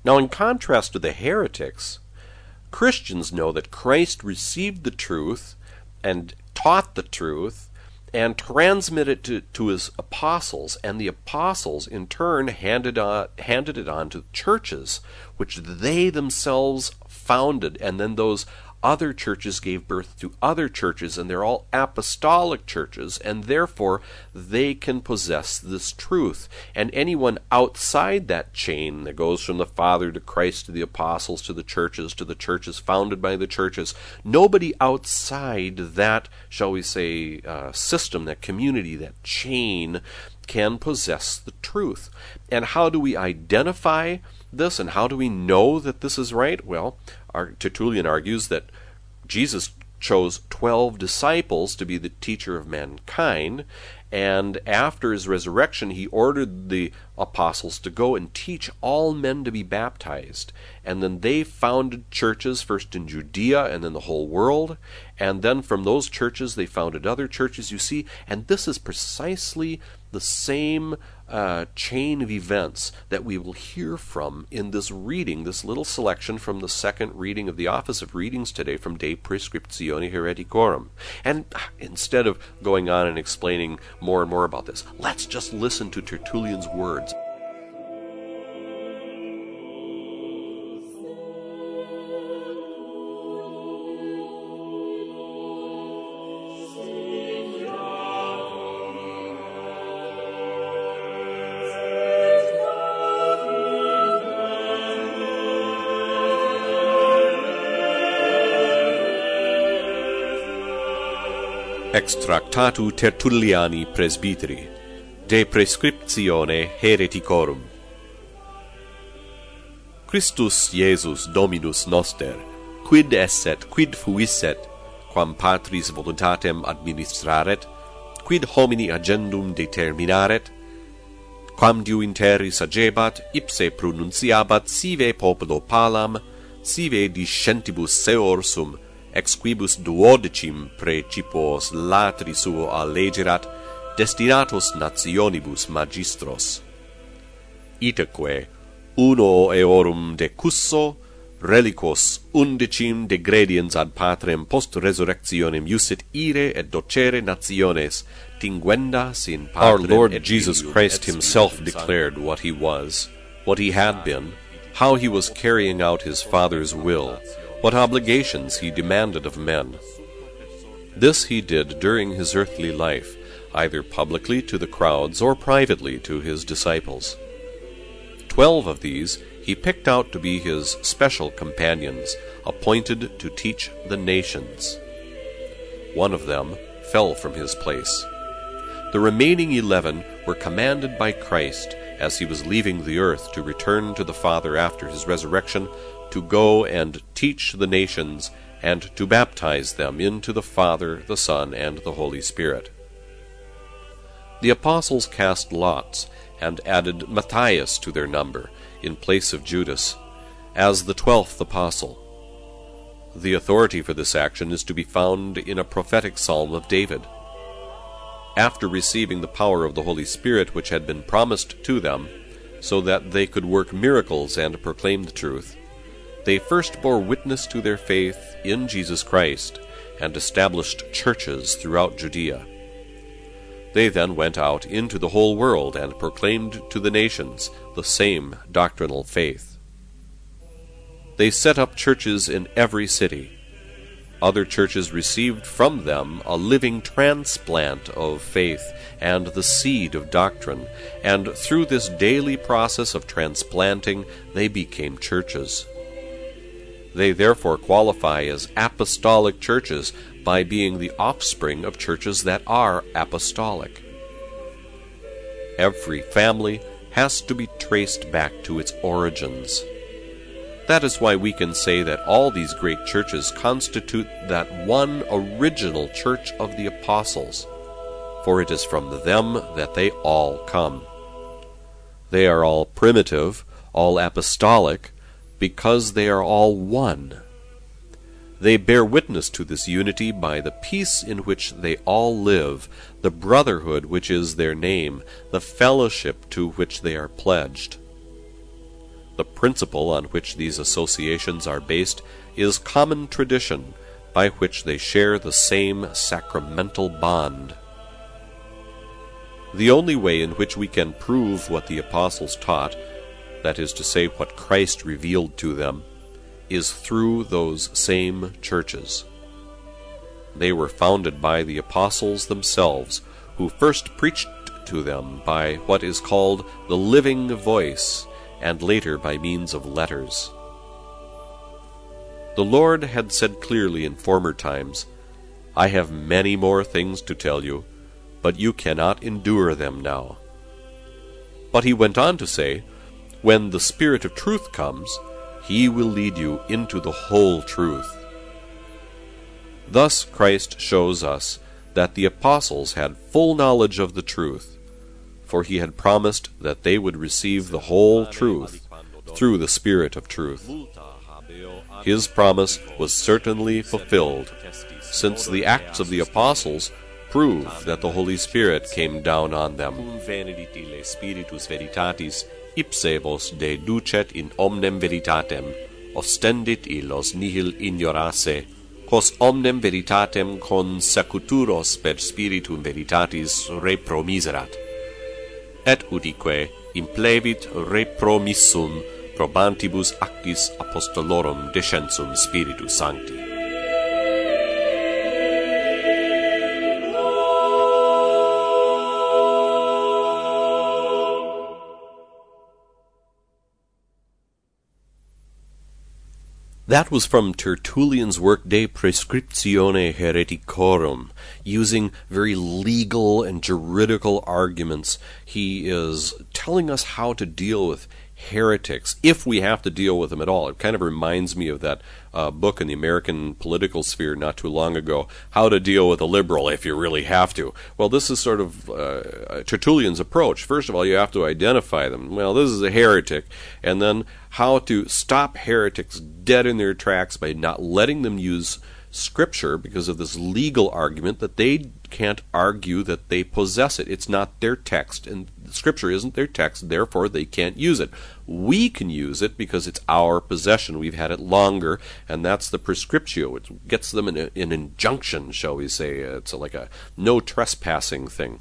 Now, 0.04 0.18
in 0.18 0.28
contrast 0.28 0.94
to 0.94 1.00
the 1.00 1.12
heretics, 1.12 2.00
Christians 2.72 3.32
know 3.32 3.52
that 3.52 3.70
Christ 3.70 4.24
received 4.24 4.84
the 4.84 4.92
truth 4.92 5.56
and 6.04 6.34
taught 6.56 6.96
the 6.96 7.04
truth 7.04 7.70
and 8.14 8.38
transmitted 8.38 9.12
it 9.12 9.24
to, 9.24 9.42
to 9.42 9.68
his 9.68 9.90
apostles, 9.98 10.78
and 10.84 11.00
the 11.00 11.08
apostles 11.08 11.88
in 11.88 12.08
turn 12.08 12.50
handed, 12.50 12.98
on, 12.98 13.28
handed 13.40 13.78
it 13.78 13.88
on 13.88 14.10
to 14.10 14.26
churches, 14.34 15.00
which 15.38 15.58
they 15.58 16.10
themselves 16.10 16.92
founded, 17.08 17.78
and 17.82 18.00
then 18.00 18.16
those 18.16 18.46
other 18.84 19.14
churches 19.14 19.60
gave 19.60 19.88
birth 19.88 20.18
to 20.20 20.34
other 20.42 20.68
churches, 20.68 21.18
and 21.18 21.30
they're 21.30 21.44
all 21.44 21.68
apostolic 21.72 22.66
churches, 22.66 23.18
and 23.20 23.46
therefore 23.46 24.02
they 24.34 24.74
can 24.74 25.02
possess 25.02 25.60
this 25.60 25.92
truth. 25.92 26.50
And 26.74 26.90
anyone 26.94 27.40
outside 27.52 28.28
that 28.28 28.54
chain 28.54 29.04
that 29.04 29.16
goes 29.16 29.44
from 29.44 29.58
the 29.58 29.66
Father 29.66 30.12
to 30.12 30.20
Christ 30.20 30.66
to 30.66 30.72
the 30.72 30.82
apostles 30.82 31.42
to 31.44 31.54
the 31.54 31.64
churches 31.64 32.14
to 32.16 32.26
the 32.26 32.36
churches 32.36 32.80
founded 32.80 33.22
by 33.22 33.36
the 33.36 33.48
churches, 33.48 33.94
nobody 34.24 34.74
outside 34.82 35.78
that, 35.78 36.30
shall 36.50 36.72
we 36.72 36.82
say, 36.82 37.42
uh, 37.42 37.72
system, 37.72 38.26
that 38.26 38.42
community, 38.42 38.96
that 38.96 39.22
chain, 39.24 40.02
can 40.48 40.78
possess 40.78 41.38
the 41.38 41.54
truth. 41.62 42.10
And 42.50 42.66
how 42.66 42.90
do 42.90 43.00
we 43.00 43.16
identify 43.16 44.18
this, 44.52 44.80
and 44.80 44.92
how 44.92 45.08
do 45.08 45.18
we 45.18 45.30
know 45.30 45.80
that 45.80 46.02
this 46.02 46.18
is 46.18 46.34
right? 46.34 46.66
Well, 46.66 46.98
Tertullian 47.60 48.06
argues 48.06 48.48
that 48.48 48.66
Jesus 49.28 49.72
chose 50.00 50.42
12 50.50 50.98
disciples 50.98 51.76
to 51.76 51.86
be 51.86 51.98
the 51.98 52.10
teacher 52.10 52.58
of 52.58 52.68
mankind, 52.68 53.66
and 54.12 54.60
after 54.68 55.14
his 55.14 55.28
resurrection, 55.28 55.92
he 55.92 56.08
ordered 56.08 56.68
the 56.70 56.92
apostles 57.18 57.80
to 57.80 57.90
go 57.90 58.16
and 58.16 58.34
teach 58.34 58.70
all 58.82 59.14
men 59.14 59.46
to 59.46 59.52
be 59.52 59.64
baptized. 59.64 60.52
And 60.84 61.02
then 61.02 61.22
they 61.22 61.46
founded 61.46 62.12
churches, 62.12 62.62
first 62.62 62.94
in 62.94 63.08
Judea 63.08 63.74
and 63.74 63.84
then 63.84 63.94
the 63.94 64.02
whole 64.02 64.28
world. 64.28 64.76
And 65.18 65.42
then 65.42 65.62
from 65.62 65.84
those 65.86 66.10
churches, 66.10 66.56
they 66.56 66.66
founded 66.66 67.08
other 67.08 67.28
churches, 67.30 67.72
you 67.72 67.78
see. 67.78 68.06
And 68.28 68.48
this 68.48 68.68
is 68.68 68.78
precisely 68.78 69.80
the 70.12 70.20
same 70.20 70.98
uh, 71.32 71.66
chain 71.76 72.22
of 72.22 72.30
events 72.30 72.92
that 73.10 73.24
we 73.24 73.38
will 73.38 73.54
hear 73.54 73.98
from 73.98 74.46
in 74.52 74.72
this 74.72 74.92
reading, 74.92 75.44
this 75.44 75.64
little 75.64 75.86
selection 75.86 76.38
from 76.38 76.60
the 76.60 76.70
second 76.70 77.16
reading 77.16 77.48
of 77.48 77.58
the 77.58 77.68
Office 77.68 78.02
of 78.02 78.14
Readings 78.14 78.52
today 78.52 78.78
from 78.78 78.98
De 78.98 79.16
Prescriptione 79.16 80.12
Hereticorum. 80.12 80.90
And 81.24 81.46
instead 81.80 82.28
of 82.28 82.38
going 82.62 82.90
on 82.90 83.08
and 83.08 83.18
explaining 83.18 83.80
more 84.02 84.22
and 84.22 84.30
more 84.30 84.44
about 84.44 84.66
this, 84.66 84.84
let's 85.00 85.26
just 85.26 85.54
listen 85.54 85.90
to 85.92 86.02
Tertullian's 86.02 86.68
words. 86.68 87.14
tractatu 112.16 112.92
Tertulliani 112.92 113.86
presbyteri 113.86 114.68
de 115.28 115.46
prescriptione 115.46 116.70
hereticorum. 116.82 117.62
Christus 120.08 120.74
Iesus 120.74 121.28
Dominus 121.34 121.88
noster 121.88 122.36
quid 122.84 123.14
esset 123.14 123.70
quid 123.70 123.94
fuisset 123.94 124.58
quam 125.14 125.34
patris 125.36 125.90
voluntatem 125.90 126.64
administraret 126.66 127.66
quid 128.26 128.44
homini 128.44 128.90
agendum 128.90 129.54
determinaret 129.56 130.52
quam 131.56 131.84
diu 131.84 132.02
interis 132.02 132.62
agebat 132.62 133.22
ipse 133.34 133.70
pronunciabat 133.70 134.68
sive 134.68 135.14
populo 135.14 135.60
palam 135.60 136.20
sive 136.62 137.08
discentibus 137.14 137.94
seorsum 138.06 138.78
ex 139.14 139.36
quibus 139.36 139.78
duodecim 139.78 140.70
precipos 140.78 141.72
latri 141.72 142.36
suo 142.36 142.70
allegerat 142.70 143.48
destinatus 143.98 144.76
nationibus 144.76 145.68
magistros. 145.68 146.62
Itaque 147.82 148.48
uno 148.98 149.52
eorum 149.54 150.16
decusso 150.16 150.96
reliquos 151.42 152.20
undecim 152.34 153.08
degrediens 153.08 153.76
ad 153.76 153.96
patrem 153.96 154.46
post 154.46 154.76
resurrectionem 154.76 155.66
iusit 155.68 156.04
ire 156.14 156.54
et 156.56 156.70
docere 156.70 157.22
nationes 157.22 158.04
tinguendas 158.40 159.28
in 159.28 159.48
patrem 159.48 159.64
Our 159.64 159.80
Lord 159.80 160.24
Jesus 160.24 160.62
Christ 160.62 161.06
himself 161.06 161.64
declared 161.64 162.18
what 162.18 162.40
he 162.40 162.52
was, 162.52 163.10
what 163.46 163.58
he 163.58 163.72
had 163.72 164.04
been, 164.04 164.34
how 164.74 164.96
he 164.96 165.08
was 165.08 165.30
carrying 165.30 165.82
out 165.82 166.04
his 166.04 166.22
Father's 166.22 166.76
will, 166.76 167.20
what 167.62 167.74
obligations 167.74 168.58
he 168.58 168.72
demanded 168.72 169.26
of 169.26 169.38
men. 169.38 169.78
This 170.96 171.26
he 171.26 171.42
did 171.42 171.80
during 171.80 172.12
his 172.12 172.36
earthly 172.36 172.72
life, 172.72 173.16
either 173.54 173.84
publicly 173.84 174.42
to 174.42 174.58
the 174.58 174.68
crowds 174.68 175.22
or 175.22 175.36
privately 175.36 176.00
to 176.00 176.22
his 176.22 176.44
disciples. 176.44 177.16
Twelve 178.28 178.68
of 178.68 178.82
these 178.82 179.24
he 179.44 179.56
picked 179.56 179.88
out 179.88 180.12
to 180.12 180.20
be 180.20 180.40
his 180.40 180.78
special 180.82 181.32
companions, 181.32 182.16
appointed 182.46 183.20
to 183.20 183.30
teach 183.30 183.72
the 183.88 183.98
nations. 183.98 184.78
One 185.96 186.14
of 186.14 186.28
them 186.28 186.56
fell 186.92 187.16
from 187.16 187.34
his 187.34 187.56
place. 187.56 188.06
The 188.92 189.00
remaining 189.00 189.54
eleven 189.54 190.04
were 190.28 190.36
commanded 190.36 190.98
by 190.98 191.12
Christ, 191.12 191.76
as 192.00 192.20
he 192.20 192.26
was 192.26 192.46
leaving 192.46 192.84
the 192.84 193.00
earth 193.00 193.32
to 193.32 193.42
return 193.42 193.96
to 193.96 194.04
the 194.04 194.14
Father 194.14 194.58
after 194.58 194.88
his 194.88 195.08
resurrection, 195.08 195.68
to 196.12 196.22
go 196.22 196.66
and 196.66 197.02
teach 197.16 197.54
the 197.54 197.68
nations 197.68 198.32
and 198.62 198.96
to 198.96 199.08
baptize 199.08 199.74
them 199.74 200.00
into 200.00 200.32
the 200.32 200.42
Father, 200.42 201.04
the 201.08 201.18
Son, 201.18 201.54
and 201.54 201.80
the 201.80 201.94
Holy 201.94 202.22
Spirit. 202.22 202.70
The 204.42 204.50
apostles 204.50 205.08
cast 205.08 205.52
lots 205.52 206.08
and 206.40 206.62
added 206.66 207.10
Matthias 207.10 207.78
to 207.80 207.92
their 207.92 208.08
number 208.08 208.50
in 208.82 208.96
place 208.96 209.34
of 209.34 209.44
Judas 209.44 209.96
as 210.56 210.86
the 210.86 210.94
twelfth 210.94 211.40
apostle. 211.40 211.98
The 213.16 213.34
authority 213.34 213.82
for 213.82 213.94
this 213.94 214.16
action 214.16 214.52
is 214.52 214.64
to 214.66 214.74
be 214.74 214.84
found 214.84 215.38
in 215.38 215.60
a 215.60 215.64
prophetic 215.64 216.18
psalm 216.18 216.54
of 216.54 216.68
David. 216.68 217.02
After 218.38 218.68
receiving 218.68 219.22
the 219.22 219.28
power 219.28 219.66
of 219.66 219.76
the 219.76 219.84
Holy 219.84 220.06
Spirit 220.06 220.56
which 220.56 220.70
had 220.70 220.88
been 220.88 221.04
promised 221.04 221.64
to 221.66 221.80
them, 221.80 222.08
so 222.62 222.80
that 222.82 223.12
they 223.12 223.28
could 223.28 223.44
work 223.44 223.74
miracles 223.74 224.38
and 224.38 224.62
proclaim 224.62 225.04
the 225.04 225.12
truth, 225.12 225.58
they 226.24 226.40
first 226.40 226.82
bore 226.82 227.00
witness 227.00 227.48
to 227.48 227.62
their 227.62 227.78
faith 227.78 228.36
in 228.44 228.68
Jesus 228.68 229.04
Christ 229.04 229.60
and 230.00 230.16
established 230.16 230.92
churches 230.92 231.56
throughout 231.56 231.98
Judea. 231.98 232.46
They 233.74 233.90
then 233.90 234.16
went 234.16 234.38
out 234.38 234.66
into 234.66 235.00
the 235.00 235.10
whole 235.10 235.38
world 235.38 235.76
and 235.76 235.98
proclaimed 235.98 236.62
to 236.72 236.80
the 236.80 236.92
nations 236.92 237.50
the 237.76 237.84
same 237.84 238.36
doctrinal 238.52 239.04
faith. 239.04 239.58
They 241.18 241.32
set 241.32 241.58
up 241.58 241.76
churches 241.76 242.28
in 242.28 242.48
every 242.56 242.88
city. 242.88 243.38
Other 244.22 244.46
churches 244.46 244.92
received 244.92 245.48
from 245.48 245.86
them 245.86 246.22
a 246.26 246.36
living 246.36 246.82
transplant 246.82 247.90
of 247.90 248.22
faith 248.22 248.62
and 249.00 249.28
the 249.28 249.44
seed 249.44 249.96
of 249.96 250.12
doctrine, 250.12 250.68
and 251.04 251.30
through 251.30 251.66
this 251.66 251.90
daily 251.90 252.38
process 252.38 252.94
of 252.94 253.08
transplanting 253.08 254.06
they 254.34 254.48
became 254.48 254.98
churches. 254.98 255.66
They 256.94 257.12
therefore 257.14 257.58
qualify 257.58 258.24
as 258.24 258.50
apostolic 258.58 259.40
churches 259.40 259.94
by 260.24 260.44
being 260.44 260.78
the 260.78 260.92
offspring 261.00 261.66
of 261.66 261.78
churches 261.78 262.24
that 262.24 262.42
are 262.46 262.84
apostolic. 262.94 263.82
Every 265.58 266.02
family 266.02 266.62
has 266.92 267.22
to 267.22 267.36
be 267.36 267.48
traced 267.60 268.12
back 268.12 268.32
to 268.44 268.60
its 268.60 268.74
origins. 268.84 269.64
That 270.68 270.84
is 270.84 271.02
why 271.02 271.16
we 271.16 271.34
can 271.34 271.54
say 271.54 271.84
that 271.84 272.06
all 272.06 272.32
these 272.32 272.54
great 272.54 272.86
churches 272.86 273.32
constitute 273.32 274.08
that 274.28 274.68
one 274.68 275.04
original 275.10 275.90
church 275.90 276.32
of 276.34 276.56
the 276.56 276.68
apostles, 276.68 277.48
for 278.24 278.42
it 278.42 278.52
is 278.52 278.64
from 278.64 278.90
them 279.04 279.34
that 279.56 279.74
they 279.74 279.90
all 279.90 280.38
come. 280.46 280.84
They 282.10 282.28
are 282.28 282.44
all 282.44 282.66
primitive, 282.66 283.46
all 283.74 283.98
apostolic, 283.98 284.92
because 285.42 285.94
they 285.94 286.08
are 286.08 286.22
all 286.22 286.56
one. 286.56 287.20
They 288.40 288.58
bear 288.58 288.86
witness 288.86 289.28
to 289.32 289.44
this 289.44 289.68
unity 289.68 290.12
by 290.12 290.40
the 290.40 290.52
peace 290.52 291.02
in 291.02 291.20
which 291.20 291.54
they 291.54 291.78
all 291.78 292.16
live, 292.16 292.70
the 293.02 293.10
brotherhood 293.10 293.86
which 293.86 294.12
is 294.12 294.36
their 294.36 294.54
name, 294.54 295.02
the 295.32 295.42
fellowship 295.42 296.30
to 296.30 296.52
which 296.52 296.84
they 296.84 296.96
are 296.96 297.08
pledged. 297.08 297.78
The 299.18 299.26
principle 299.26 299.90
on 299.90 300.06
which 300.06 300.36
these 300.36 300.60
associations 300.60 301.48
are 301.48 301.60
based 301.60 302.04
is 302.36 302.60
common 302.60 303.08
tradition, 303.08 303.74
by 304.14 304.30
which 304.30 304.64
they 304.64 304.78
share 304.78 305.18
the 305.18 305.32
same 305.32 305.88
sacramental 305.94 306.88
bond. 306.88 307.56
The 309.56 309.72
only 309.72 309.96
way 309.96 310.22
in 310.22 310.32
which 310.32 310.56
we 310.56 310.68
can 310.68 310.94
prove 310.94 311.50
what 311.50 311.66
the 311.66 311.80
apostles 311.80 312.36
taught 312.36 312.76
that 313.44 313.60
is 313.60 313.74
to 313.74 313.84
say, 313.84 314.08
what 314.08 314.36
Christ 314.36 314.86
revealed 314.86 315.38
to 315.38 315.54
them, 315.54 315.84
is 316.50 316.72
through 316.72 317.26
those 317.26 317.70
same 317.78 318.34
churches. 318.42 319.06
They 320.36 320.52
were 320.52 320.70
founded 320.70 321.22
by 321.22 321.44
the 321.44 321.58
apostles 321.58 322.28
themselves, 322.28 323.02
who 323.38 323.50
first 323.50 323.98
preached 323.98 324.28
to 324.66 324.84
them 324.84 325.22
by 325.26 325.56
what 325.56 325.84
is 325.84 326.00
called 326.00 326.46
the 326.68 326.78
living 326.78 327.28
voice, 327.36 328.06
and 328.42 328.62
later 328.62 328.98
by 328.98 329.18
means 329.18 329.54
of 329.54 329.66
letters. 329.66 330.32
The 332.36 332.46
Lord 332.46 332.84
had 332.84 333.12
said 333.12 333.42
clearly 333.42 333.86
in 333.86 333.96
former 333.96 334.34
times, 334.34 334.86
I 335.56 335.68
have 335.68 335.92
many 335.92 336.38
more 336.38 336.64
things 336.64 337.02
to 337.04 337.16
tell 337.16 337.44
you, 337.44 337.66
but 338.22 338.40
you 338.40 338.54
cannot 338.54 339.04
endure 339.04 339.54
them 339.54 339.82
now. 339.82 340.18
But 341.52 341.66
he 341.66 341.74
went 341.74 341.98
on 341.98 342.18
to 342.18 342.28
say, 342.28 342.64
when 343.22 343.50
the 343.50 343.60
Spirit 343.60 344.06
of 344.06 344.16
truth 344.16 344.52
comes, 344.52 345.00
he 345.44 345.70
will 345.70 345.88
lead 345.88 346.18
you 346.18 346.40
into 346.50 346.80
the 346.80 346.92
whole 346.92 347.42
truth. 347.42 347.98
Thus 349.68 350.04
Christ 350.04 350.60
shows 350.60 351.04
us 351.04 351.40
that 351.74 351.96
the 351.96 352.06
apostles 352.06 352.74
had 352.74 352.98
full 352.98 353.36
knowledge 353.36 353.80
of 353.80 353.94
the 353.94 354.02
truth, 354.02 354.58
for 355.24 355.44
he 355.44 355.58
had 355.58 355.78
promised 355.78 356.30
that 356.42 356.64
they 356.64 356.78
would 356.78 356.98
receive 356.98 357.50
the 357.50 357.60
whole 357.60 358.06
truth 358.06 358.68
through 359.16 359.38
the 359.38 359.48
Spirit 359.48 359.96
of 359.96 360.08
truth. 360.08 360.50
His 361.84 362.08
promise 362.08 362.60
was 362.78 362.94
certainly 362.94 363.62
fulfilled, 363.62 364.34
since 364.82 365.26
the 365.26 365.46
Acts 365.46 365.80
of 365.80 365.90
the 365.90 366.00
Apostles 366.00 366.72
prove 367.10 367.66
that 367.66 367.82
the 367.82 367.92
Holy 367.92 368.18
Spirit 368.18 368.70
came 368.72 369.02
down 369.02 369.34
on 369.34 369.58
them 369.58 370.00
ipse 372.56 373.00
vos 373.00 373.32
deducet 373.40 374.12
in 374.16 374.32
omnem 374.38 374.80
veritatem, 374.80 375.46
ostendit 375.96 376.68
illos 376.68 377.14
nihil 377.14 377.54
ignorase, 377.60 378.46
quos 378.86 379.14
omnem 379.20 379.62
veritatem 379.62 380.38
consecuturos 380.40 381.78
per 381.78 382.00
spiritum 382.00 382.64
veritatis 382.64 383.48
repromiserat. 383.64 384.52
Et 385.66 385.86
udique 385.92 386.50
implevit 386.76 387.48
repromissum 387.72 388.82
probantibus 389.16 389.94
actis 390.02 390.50
apostolorum 390.60 391.52
descensum 391.54 392.16
spiritu 392.16 392.68
sancti. 392.68 393.31
That 406.72 406.90
was 406.90 407.06
from 407.06 407.34
Tertullian's 407.34 408.18
work 408.18 408.48
De 408.48 408.66
Prescriptione 408.66 409.94
Hereticorum, 409.94 411.10
using 411.44 411.92
very 412.10 412.34
legal 412.34 413.24
and 413.24 413.44
juridical 413.44 414.24
arguments. 414.26 414.98
He 415.26 415.68
is 415.68 416.14
telling 416.34 416.70
us 416.70 416.96
how 416.96 417.12
to 417.12 417.26
deal 417.26 417.68
with 417.68 417.90
heretics, 418.30 418.96
if 419.02 419.26
we 419.26 419.42
have 419.42 419.62
to 419.64 419.70
deal 419.70 419.98
with 419.98 420.10
them 420.10 420.22
at 420.22 420.30
all. 420.30 420.48
It 420.48 420.58
kind 420.58 420.76
of 420.76 420.82
reminds 420.82 421.36
me 421.36 421.48
of 421.48 421.60
that 421.62 421.82
uh, 422.14 422.32
book 422.32 422.62
in 422.62 422.68
the 422.68 422.74
American 422.74 423.36
political 423.36 423.84
sphere 423.84 424.16
not 424.16 424.38
too 424.38 424.50
long 424.50 424.76
ago, 424.76 425.08
How 425.32 425.50
to 425.50 425.60
Deal 425.60 425.90
with 425.90 426.02
a 426.02 426.06
Liberal 426.06 426.50
If 426.50 426.66
You 426.66 426.76
Really 426.76 427.04
Have 427.04 427.34
to. 427.36 427.54
Well, 427.78 427.90
this 427.90 428.10
is 428.10 428.20
sort 428.20 428.42
of 428.42 428.70
uh, 428.70 429.44
Tertullian's 429.46 430.00
approach. 430.00 430.44
First 430.44 430.70
of 430.70 430.76
all, 430.76 430.86
you 430.86 430.96
have 430.96 431.12
to 431.12 431.26
identify 431.26 431.90
them. 431.90 432.16
Well, 432.16 432.34
this 432.34 432.50
is 432.50 432.62
a 432.62 432.72
heretic. 432.72 433.26
And 433.64 433.82
then 433.82 434.06
how 434.32 434.60
to 434.60 434.88
stop 434.88 435.38
heretics 435.38 436.00
dead 436.00 436.46
in 436.46 436.58
their 436.58 436.74
tracks 436.74 437.18
by 437.18 437.34
not 437.34 437.62
letting 437.62 438.02
them 438.02 438.18
use 438.18 438.60
Scripture 438.92 439.58
because 439.58 439.88
of 439.88 439.98
this 439.98 440.18
legal 440.18 440.70
argument 440.70 441.20
that 441.20 441.38
they 441.38 441.72
can't 441.92 442.22
argue 442.34 442.82
that 442.84 443.10
they 443.10 443.24
possess 443.24 443.78
it. 443.78 443.88
It's 443.88 444.10
not 444.10 444.40
their 444.40 444.56
text, 444.56 445.06
and 445.06 445.30
Scripture 445.52 445.92
isn't 445.92 446.16
their 446.16 446.26
text, 446.26 446.70
therefore 446.70 447.10
they 447.10 447.26
can't 447.26 447.58
use 447.58 447.80
it. 447.80 447.92
We 448.26 448.70
can 448.70 448.90
use 448.90 449.22
it 449.22 449.38
because 449.38 449.68
it's 449.68 449.82
our 449.88 450.20
possession. 450.22 450.80
We've 450.80 450.96
had 450.96 451.12
it 451.12 451.20
longer, 451.20 451.80
and 452.10 452.26
that's 452.26 452.50
the 452.50 452.58
prescriptio. 452.58 453.38
It 453.38 453.68
gets 453.68 453.92
them 453.92 454.08
an, 454.08 454.18
an 454.18 454.52
injunction, 454.52 455.32
shall 455.32 455.58
we 455.58 455.68
say. 455.68 456.00
It's 456.00 456.34
like 456.34 456.56
a 456.56 456.70
no 456.98 457.20
trespassing 457.20 458.08
thing. 458.08 458.40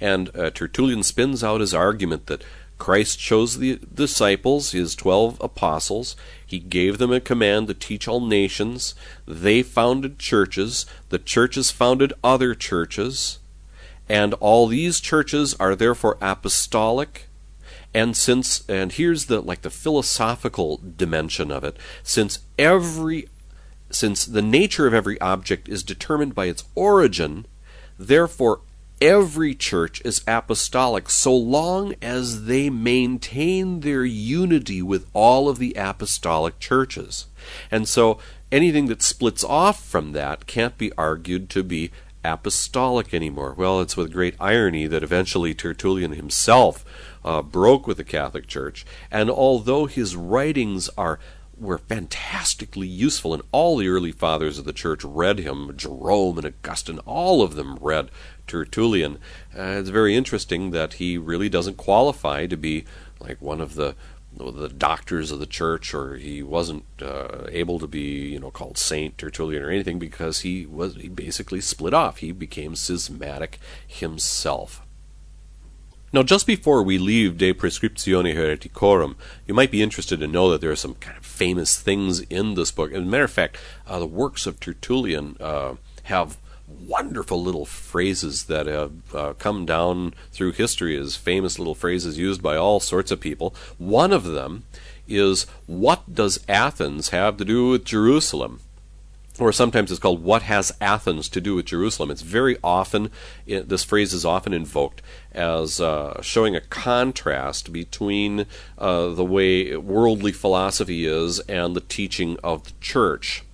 And 0.00 0.34
uh, 0.34 0.50
Tertullian 0.50 1.02
spins 1.02 1.44
out 1.44 1.60
his 1.60 1.74
argument 1.74 2.26
that 2.26 2.44
Christ 2.78 3.18
chose 3.18 3.58
the 3.58 3.80
disciples, 3.92 4.70
his 4.70 4.94
twelve 4.94 5.36
apostles. 5.40 6.14
He 6.48 6.58
gave 6.58 6.96
them 6.96 7.12
a 7.12 7.20
command 7.20 7.66
to 7.66 7.74
teach 7.74 8.08
all 8.08 8.26
nations. 8.26 8.94
They 9.26 9.62
founded 9.62 10.18
churches. 10.18 10.86
The 11.10 11.18
churches 11.18 11.70
founded 11.70 12.14
other 12.24 12.54
churches. 12.54 13.38
And 14.08 14.32
all 14.34 14.66
these 14.66 14.98
churches 14.98 15.54
are 15.60 15.76
therefore 15.76 16.16
apostolic. 16.22 17.26
And 17.92 18.16
since, 18.16 18.66
and 18.66 18.90
here's 18.90 19.26
the, 19.26 19.42
like 19.42 19.60
the 19.60 19.68
philosophical 19.68 20.80
dimension 20.96 21.50
of 21.50 21.64
it, 21.64 21.76
since 22.02 22.38
every, 22.58 23.28
since 23.90 24.24
the 24.24 24.40
nature 24.40 24.86
of 24.86 24.94
every 24.94 25.20
object 25.20 25.68
is 25.68 25.82
determined 25.82 26.34
by 26.34 26.46
its 26.46 26.64
origin, 26.74 27.44
therefore 27.98 28.60
every 29.00 29.54
church 29.54 30.00
is 30.04 30.22
apostolic 30.26 31.10
so 31.10 31.34
long 31.34 31.94
as 32.02 32.44
they 32.46 32.70
maintain 32.70 33.80
their 33.80 34.04
unity 34.04 34.82
with 34.82 35.06
all 35.12 35.48
of 35.48 35.58
the 35.58 35.74
apostolic 35.76 36.58
churches. 36.58 37.26
And 37.70 37.88
so 37.88 38.18
anything 38.50 38.86
that 38.86 39.02
splits 39.02 39.44
off 39.44 39.84
from 39.84 40.12
that 40.12 40.46
can't 40.46 40.78
be 40.78 40.92
argued 40.96 41.48
to 41.50 41.62
be 41.62 41.90
apostolic 42.24 43.14
anymore. 43.14 43.54
Well, 43.56 43.80
it's 43.80 43.96
with 43.96 44.12
great 44.12 44.34
irony 44.40 44.86
that 44.86 45.02
eventually 45.02 45.54
Tertullian 45.54 46.12
himself 46.12 46.84
uh, 47.24 47.42
broke 47.42 47.86
with 47.86 47.96
the 47.96 48.04
Catholic 48.04 48.46
Church, 48.46 48.84
and 49.10 49.30
although 49.30 49.86
his 49.86 50.16
writings 50.16 50.88
are 50.96 51.18
were 51.60 51.78
fantastically 51.78 52.86
useful, 52.86 53.34
and 53.34 53.42
all 53.52 53.76
the 53.76 53.88
early 53.88 54.12
fathers 54.12 54.58
of 54.58 54.64
the 54.64 54.72
church 54.72 55.04
read 55.04 55.38
him. 55.38 55.76
Jerome 55.76 56.38
and 56.38 56.46
Augustine, 56.46 56.98
all 57.00 57.42
of 57.42 57.54
them 57.54 57.76
read 57.80 58.10
Tertullian. 58.46 59.18
Uh, 59.56 59.78
it's 59.78 59.90
very 59.90 60.16
interesting 60.16 60.70
that 60.70 60.94
he 60.94 61.18
really 61.18 61.48
doesn't 61.48 61.76
qualify 61.76 62.46
to 62.46 62.56
be 62.56 62.84
like 63.20 63.40
one 63.40 63.60
of 63.60 63.74
the 63.74 63.94
the 64.36 64.68
doctors 64.68 65.32
of 65.32 65.40
the 65.40 65.46
church, 65.46 65.92
or 65.92 66.16
he 66.16 66.42
wasn't 66.42 66.84
uh, 67.02 67.46
able 67.50 67.78
to 67.80 67.88
be, 67.88 68.28
you 68.28 68.38
know, 68.38 68.50
called 68.50 68.78
Saint 68.78 69.18
Tertullian 69.18 69.62
or 69.62 69.70
anything 69.70 69.98
because 69.98 70.40
he 70.40 70.64
was 70.64 70.94
he 70.96 71.08
basically 71.08 71.60
split 71.60 71.94
off. 71.94 72.18
He 72.18 72.30
became 72.30 72.76
schismatic 72.76 73.58
himself. 73.86 74.82
Now, 76.10 76.22
just 76.22 76.46
before 76.46 76.82
we 76.82 76.96
leave 76.96 77.36
De 77.36 77.52
Prescriptione 77.52 78.34
Hereticorum, 78.34 79.16
you 79.46 79.52
might 79.52 79.70
be 79.70 79.82
interested 79.82 80.20
to 80.20 80.26
know 80.26 80.48
that 80.50 80.62
there 80.62 80.70
are 80.70 80.76
some 80.76 80.94
kind 80.94 81.18
of 81.18 81.24
famous 81.26 81.78
things 81.78 82.20
in 82.20 82.54
this 82.54 82.70
book. 82.70 82.92
As 82.92 83.02
a 83.02 83.04
matter 83.04 83.24
of 83.24 83.30
fact, 83.30 83.58
uh, 83.86 83.98
the 83.98 84.06
works 84.06 84.46
of 84.46 84.58
Tertullian 84.58 85.36
uh, 85.38 85.74
have 86.04 86.38
wonderful 86.66 87.42
little 87.42 87.66
phrases 87.66 88.44
that 88.44 88.66
have 88.66 89.14
uh, 89.14 89.34
come 89.34 89.66
down 89.66 90.14
through 90.32 90.52
history 90.52 90.96
as 90.96 91.14
famous 91.14 91.58
little 91.58 91.74
phrases 91.74 92.16
used 92.16 92.42
by 92.42 92.56
all 92.56 92.80
sorts 92.80 93.10
of 93.10 93.20
people. 93.20 93.54
One 93.76 94.12
of 94.12 94.24
them 94.24 94.64
is, 95.06 95.46
What 95.66 96.14
does 96.14 96.40
Athens 96.48 97.10
have 97.10 97.36
to 97.36 97.44
do 97.44 97.68
with 97.68 97.84
Jerusalem? 97.84 98.60
Or 99.38 99.52
sometimes 99.52 99.90
it's 99.90 100.00
called 100.00 100.22
what 100.22 100.42
has 100.42 100.72
athens 100.80 101.28
to 101.30 101.40
do 101.40 101.54
with 101.54 101.66
jerusalem? 101.66 102.10
It's 102.10 102.22
very 102.22 102.56
often 102.62 103.10
it, 103.46 103.68
this 103.68 103.84
phrase 103.84 104.12
is 104.12 104.24
often 104.24 104.52
invoked 104.52 105.02
as 105.32 105.80
uh, 105.80 106.20
showing 106.22 106.56
a 106.56 106.60
contrast 106.60 107.72
between 107.72 108.46
uh, 108.76 109.08
the 109.08 109.24
way 109.24 109.76
worldly 109.76 110.32
philosophy 110.32 111.06
is 111.06 111.40
and 111.40 111.74
the 111.76 111.80
teaching 111.80 112.36
of 112.42 112.64
the 112.64 112.72
church. 112.80 113.44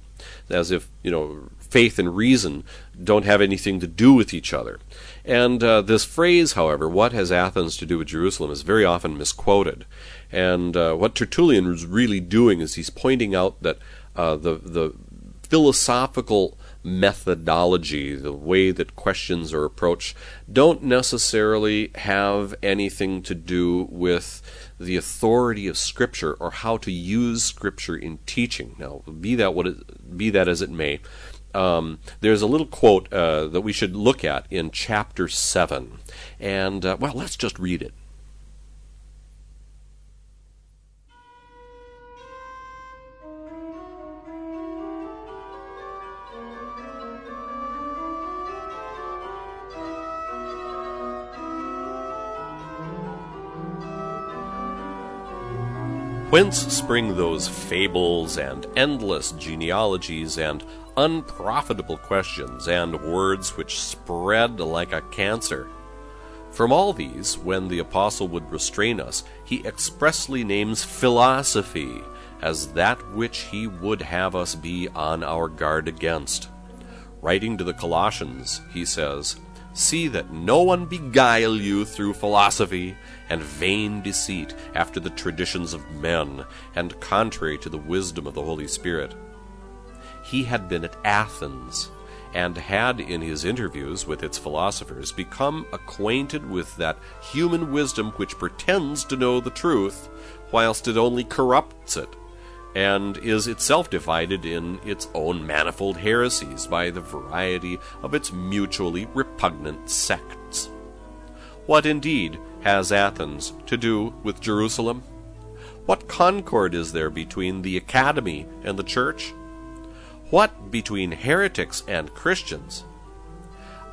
As 0.50 0.70
if 0.70 0.88
you 1.02 1.10
know 1.10 1.48
faith 1.58 1.98
and 1.98 2.14
reason 2.14 2.62
don't 3.02 3.24
have 3.24 3.40
anything 3.40 3.80
to 3.80 3.86
do 3.88 4.12
with 4.12 4.32
each 4.32 4.52
other. 4.52 4.78
And 5.24 5.62
uh, 5.62 5.80
this 5.80 6.04
phrase 6.04 6.52
however 6.52 6.88
what 6.88 7.12
has 7.12 7.32
athens 7.32 7.76
to 7.78 7.86
do 7.86 7.98
with 7.98 8.08
jerusalem? 8.08 8.50
is 8.50 8.62
very 8.62 8.84
often 8.84 9.18
misquoted. 9.18 9.84
And 10.30 10.76
uh, 10.76 10.94
what 10.94 11.14
tertullian 11.14 11.72
is 11.72 11.86
really 11.86 12.20
doing 12.20 12.60
is 12.60 12.74
he's 12.74 12.90
pointing 12.90 13.34
out 13.34 13.62
that 13.62 13.78
uh, 14.16 14.36
the 14.36 14.54
the 14.54 14.94
philosophical 15.44 16.58
methodology, 16.82 18.14
the 18.14 18.32
way 18.32 18.70
that 18.70 18.96
questions 18.96 19.52
are 19.52 19.64
approached, 19.64 20.16
don't 20.50 20.82
necessarily 20.82 21.90
have 21.94 22.54
anything 22.62 23.22
to 23.22 23.34
do 23.34 23.88
with 23.90 24.42
the 24.78 24.96
authority 24.96 25.66
of 25.66 25.78
Scripture 25.78 26.34
or 26.34 26.50
how 26.50 26.76
to 26.76 26.90
use 26.90 27.44
Scripture 27.44 27.96
in 27.96 28.18
teaching. 28.26 28.76
Now, 28.78 29.02
be 29.20 29.34
that 29.36 29.54
what 29.54 29.66
it, 29.66 30.16
be 30.16 30.30
that 30.30 30.48
as 30.48 30.60
it 30.60 30.70
may, 30.70 31.00
um, 31.54 32.00
there's 32.20 32.42
a 32.42 32.46
little 32.46 32.66
quote 32.66 33.10
uh, 33.12 33.46
that 33.46 33.60
we 33.62 33.72
should 33.72 33.94
look 33.96 34.24
at 34.24 34.46
in 34.50 34.70
chapter 34.70 35.28
seven, 35.28 35.98
and 36.40 36.84
uh, 36.84 36.96
well, 36.98 37.14
let's 37.14 37.36
just 37.36 37.58
read 37.58 37.80
it. 37.80 37.94
Whence 56.34 56.66
spring 56.66 57.16
those 57.16 57.46
fables 57.46 58.38
and 58.38 58.66
endless 58.74 59.30
genealogies 59.30 60.36
and 60.36 60.64
unprofitable 60.96 61.96
questions 61.96 62.66
and 62.66 63.00
words 63.00 63.56
which 63.56 63.78
spread 63.78 64.58
like 64.58 64.92
a 64.92 65.02
cancer? 65.12 65.68
From 66.50 66.72
all 66.72 66.92
these, 66.92 67.38
when 67.38 67.68
the 67.68 67.78
apostle 67.78 68.26
would 68.26 68.50
restrain 68.50 68.98
us, 68.98 69.22
he 69.44 69.64
expressly 69.64 70.42
names 70.42 70.82
philosophy 70.82 72.02
as 72.42 72.66
that 72.72 72.98
which 73.12 73.42
he 73.42 73.68
would 73.68 74.02
have 74.02 74.34
us 74.34 74.56
be 74.56 74.88
on 74.88 75.22
our 75.22 75.46
guard 75.48 75.86
against. 75.86 76.48
Writing 77.22 77.56
to 77.58 77.62
the 77.62 77.74
Colossians, 77.74 78.60
he 78.72 78.84
says, 78.84 79.36
See 79.74 80.06
that 80.08 80.32
no 80.32 80.62
one 80.62 80.86
beguile 80.86 81.56
you 81.56 81.84
through 81.84 82.14
philosophy 82.14 82.96
and 83.28 83.42
vain 83.42 84.02
deceit 84.02 84.54
after 84.72 85.00
the 85.00 85.10
traditions 85.10 85.74
of 85.74 85.90
men, 85.90 86.44
and 86.76 86.98
contrary 87.00 87.58
to 87.58 87.68
the 87.68 87.76
wisdom 87.78 88.28
of 88.28 88.34
the 88.34 88.42
Holy 88.42 88.68
Spirit. 88.68 89.16
He 90.22 90.44
had 90.44 90.68
been 90.68 90.84
at 90.84 90.96
Athens, 91.04 91.90
and 92.32 92.56
had 92.56 93.00
in 93.00 93.20
his 93.20 93.44
interviews 93.44 94.06
with 94.06 94.22
its 94.22 94.38
philosophers 94.38 95.10
become 95.10 95.66
acquainted 95.72 96.48
with 96.48 96.76
that 96.76 96.98
human 97.20 97.72
wisdom 97.72 98.12
which 98.12 98.38
pretends 98.38 99.04
to 99.04 99.16
know 99.16 99.40
the 99.40 99.50
truth, 99.50 100.08
whilst 100.52 100.86
it 100.86 100.96
only 100.96 101.24
corrupts 101.24 101.96
it 101.96 102.14
and 102.74 103.16
is 103.18 103.46
itself 103.46 103.88
divided 103.88 104.44
in 104.44 104.80
its 104.84 105.08
own 105.14 105.46
manifold 105.46 105.96
heresies 105.96 106.66
by 106.66 106.90
the 106.90 107.00
variety 107.00 107.78
of 108.02 108.14
its 108.14 108.32
mutually 108.32 109.06
repugnant 109.14 109.88
sects. 109.88 110.68
What 111.66 111.86
indeed 111.86 112.38
has 112.62 112.92
Athens 112.92 113.52
to 113.66 113.76
do 113.76 114.12
with 114.22 114.40
Jerusalem? 114.40 115.02
What 115.86 116.08
concord 116.08 116.74
is 116.74 116.92
there 116.92 117.10
between 117.10 117.62
the 117.62 117.76
academy 117.76 118.46
and 118.64 118.78
the 118.78 118.82
church? 118.82 119.32
What 120.30 120.70
between 120.70 121.12
heretics 121.12 121.82
and 121.86 122.12
Christians? 122.14 122.84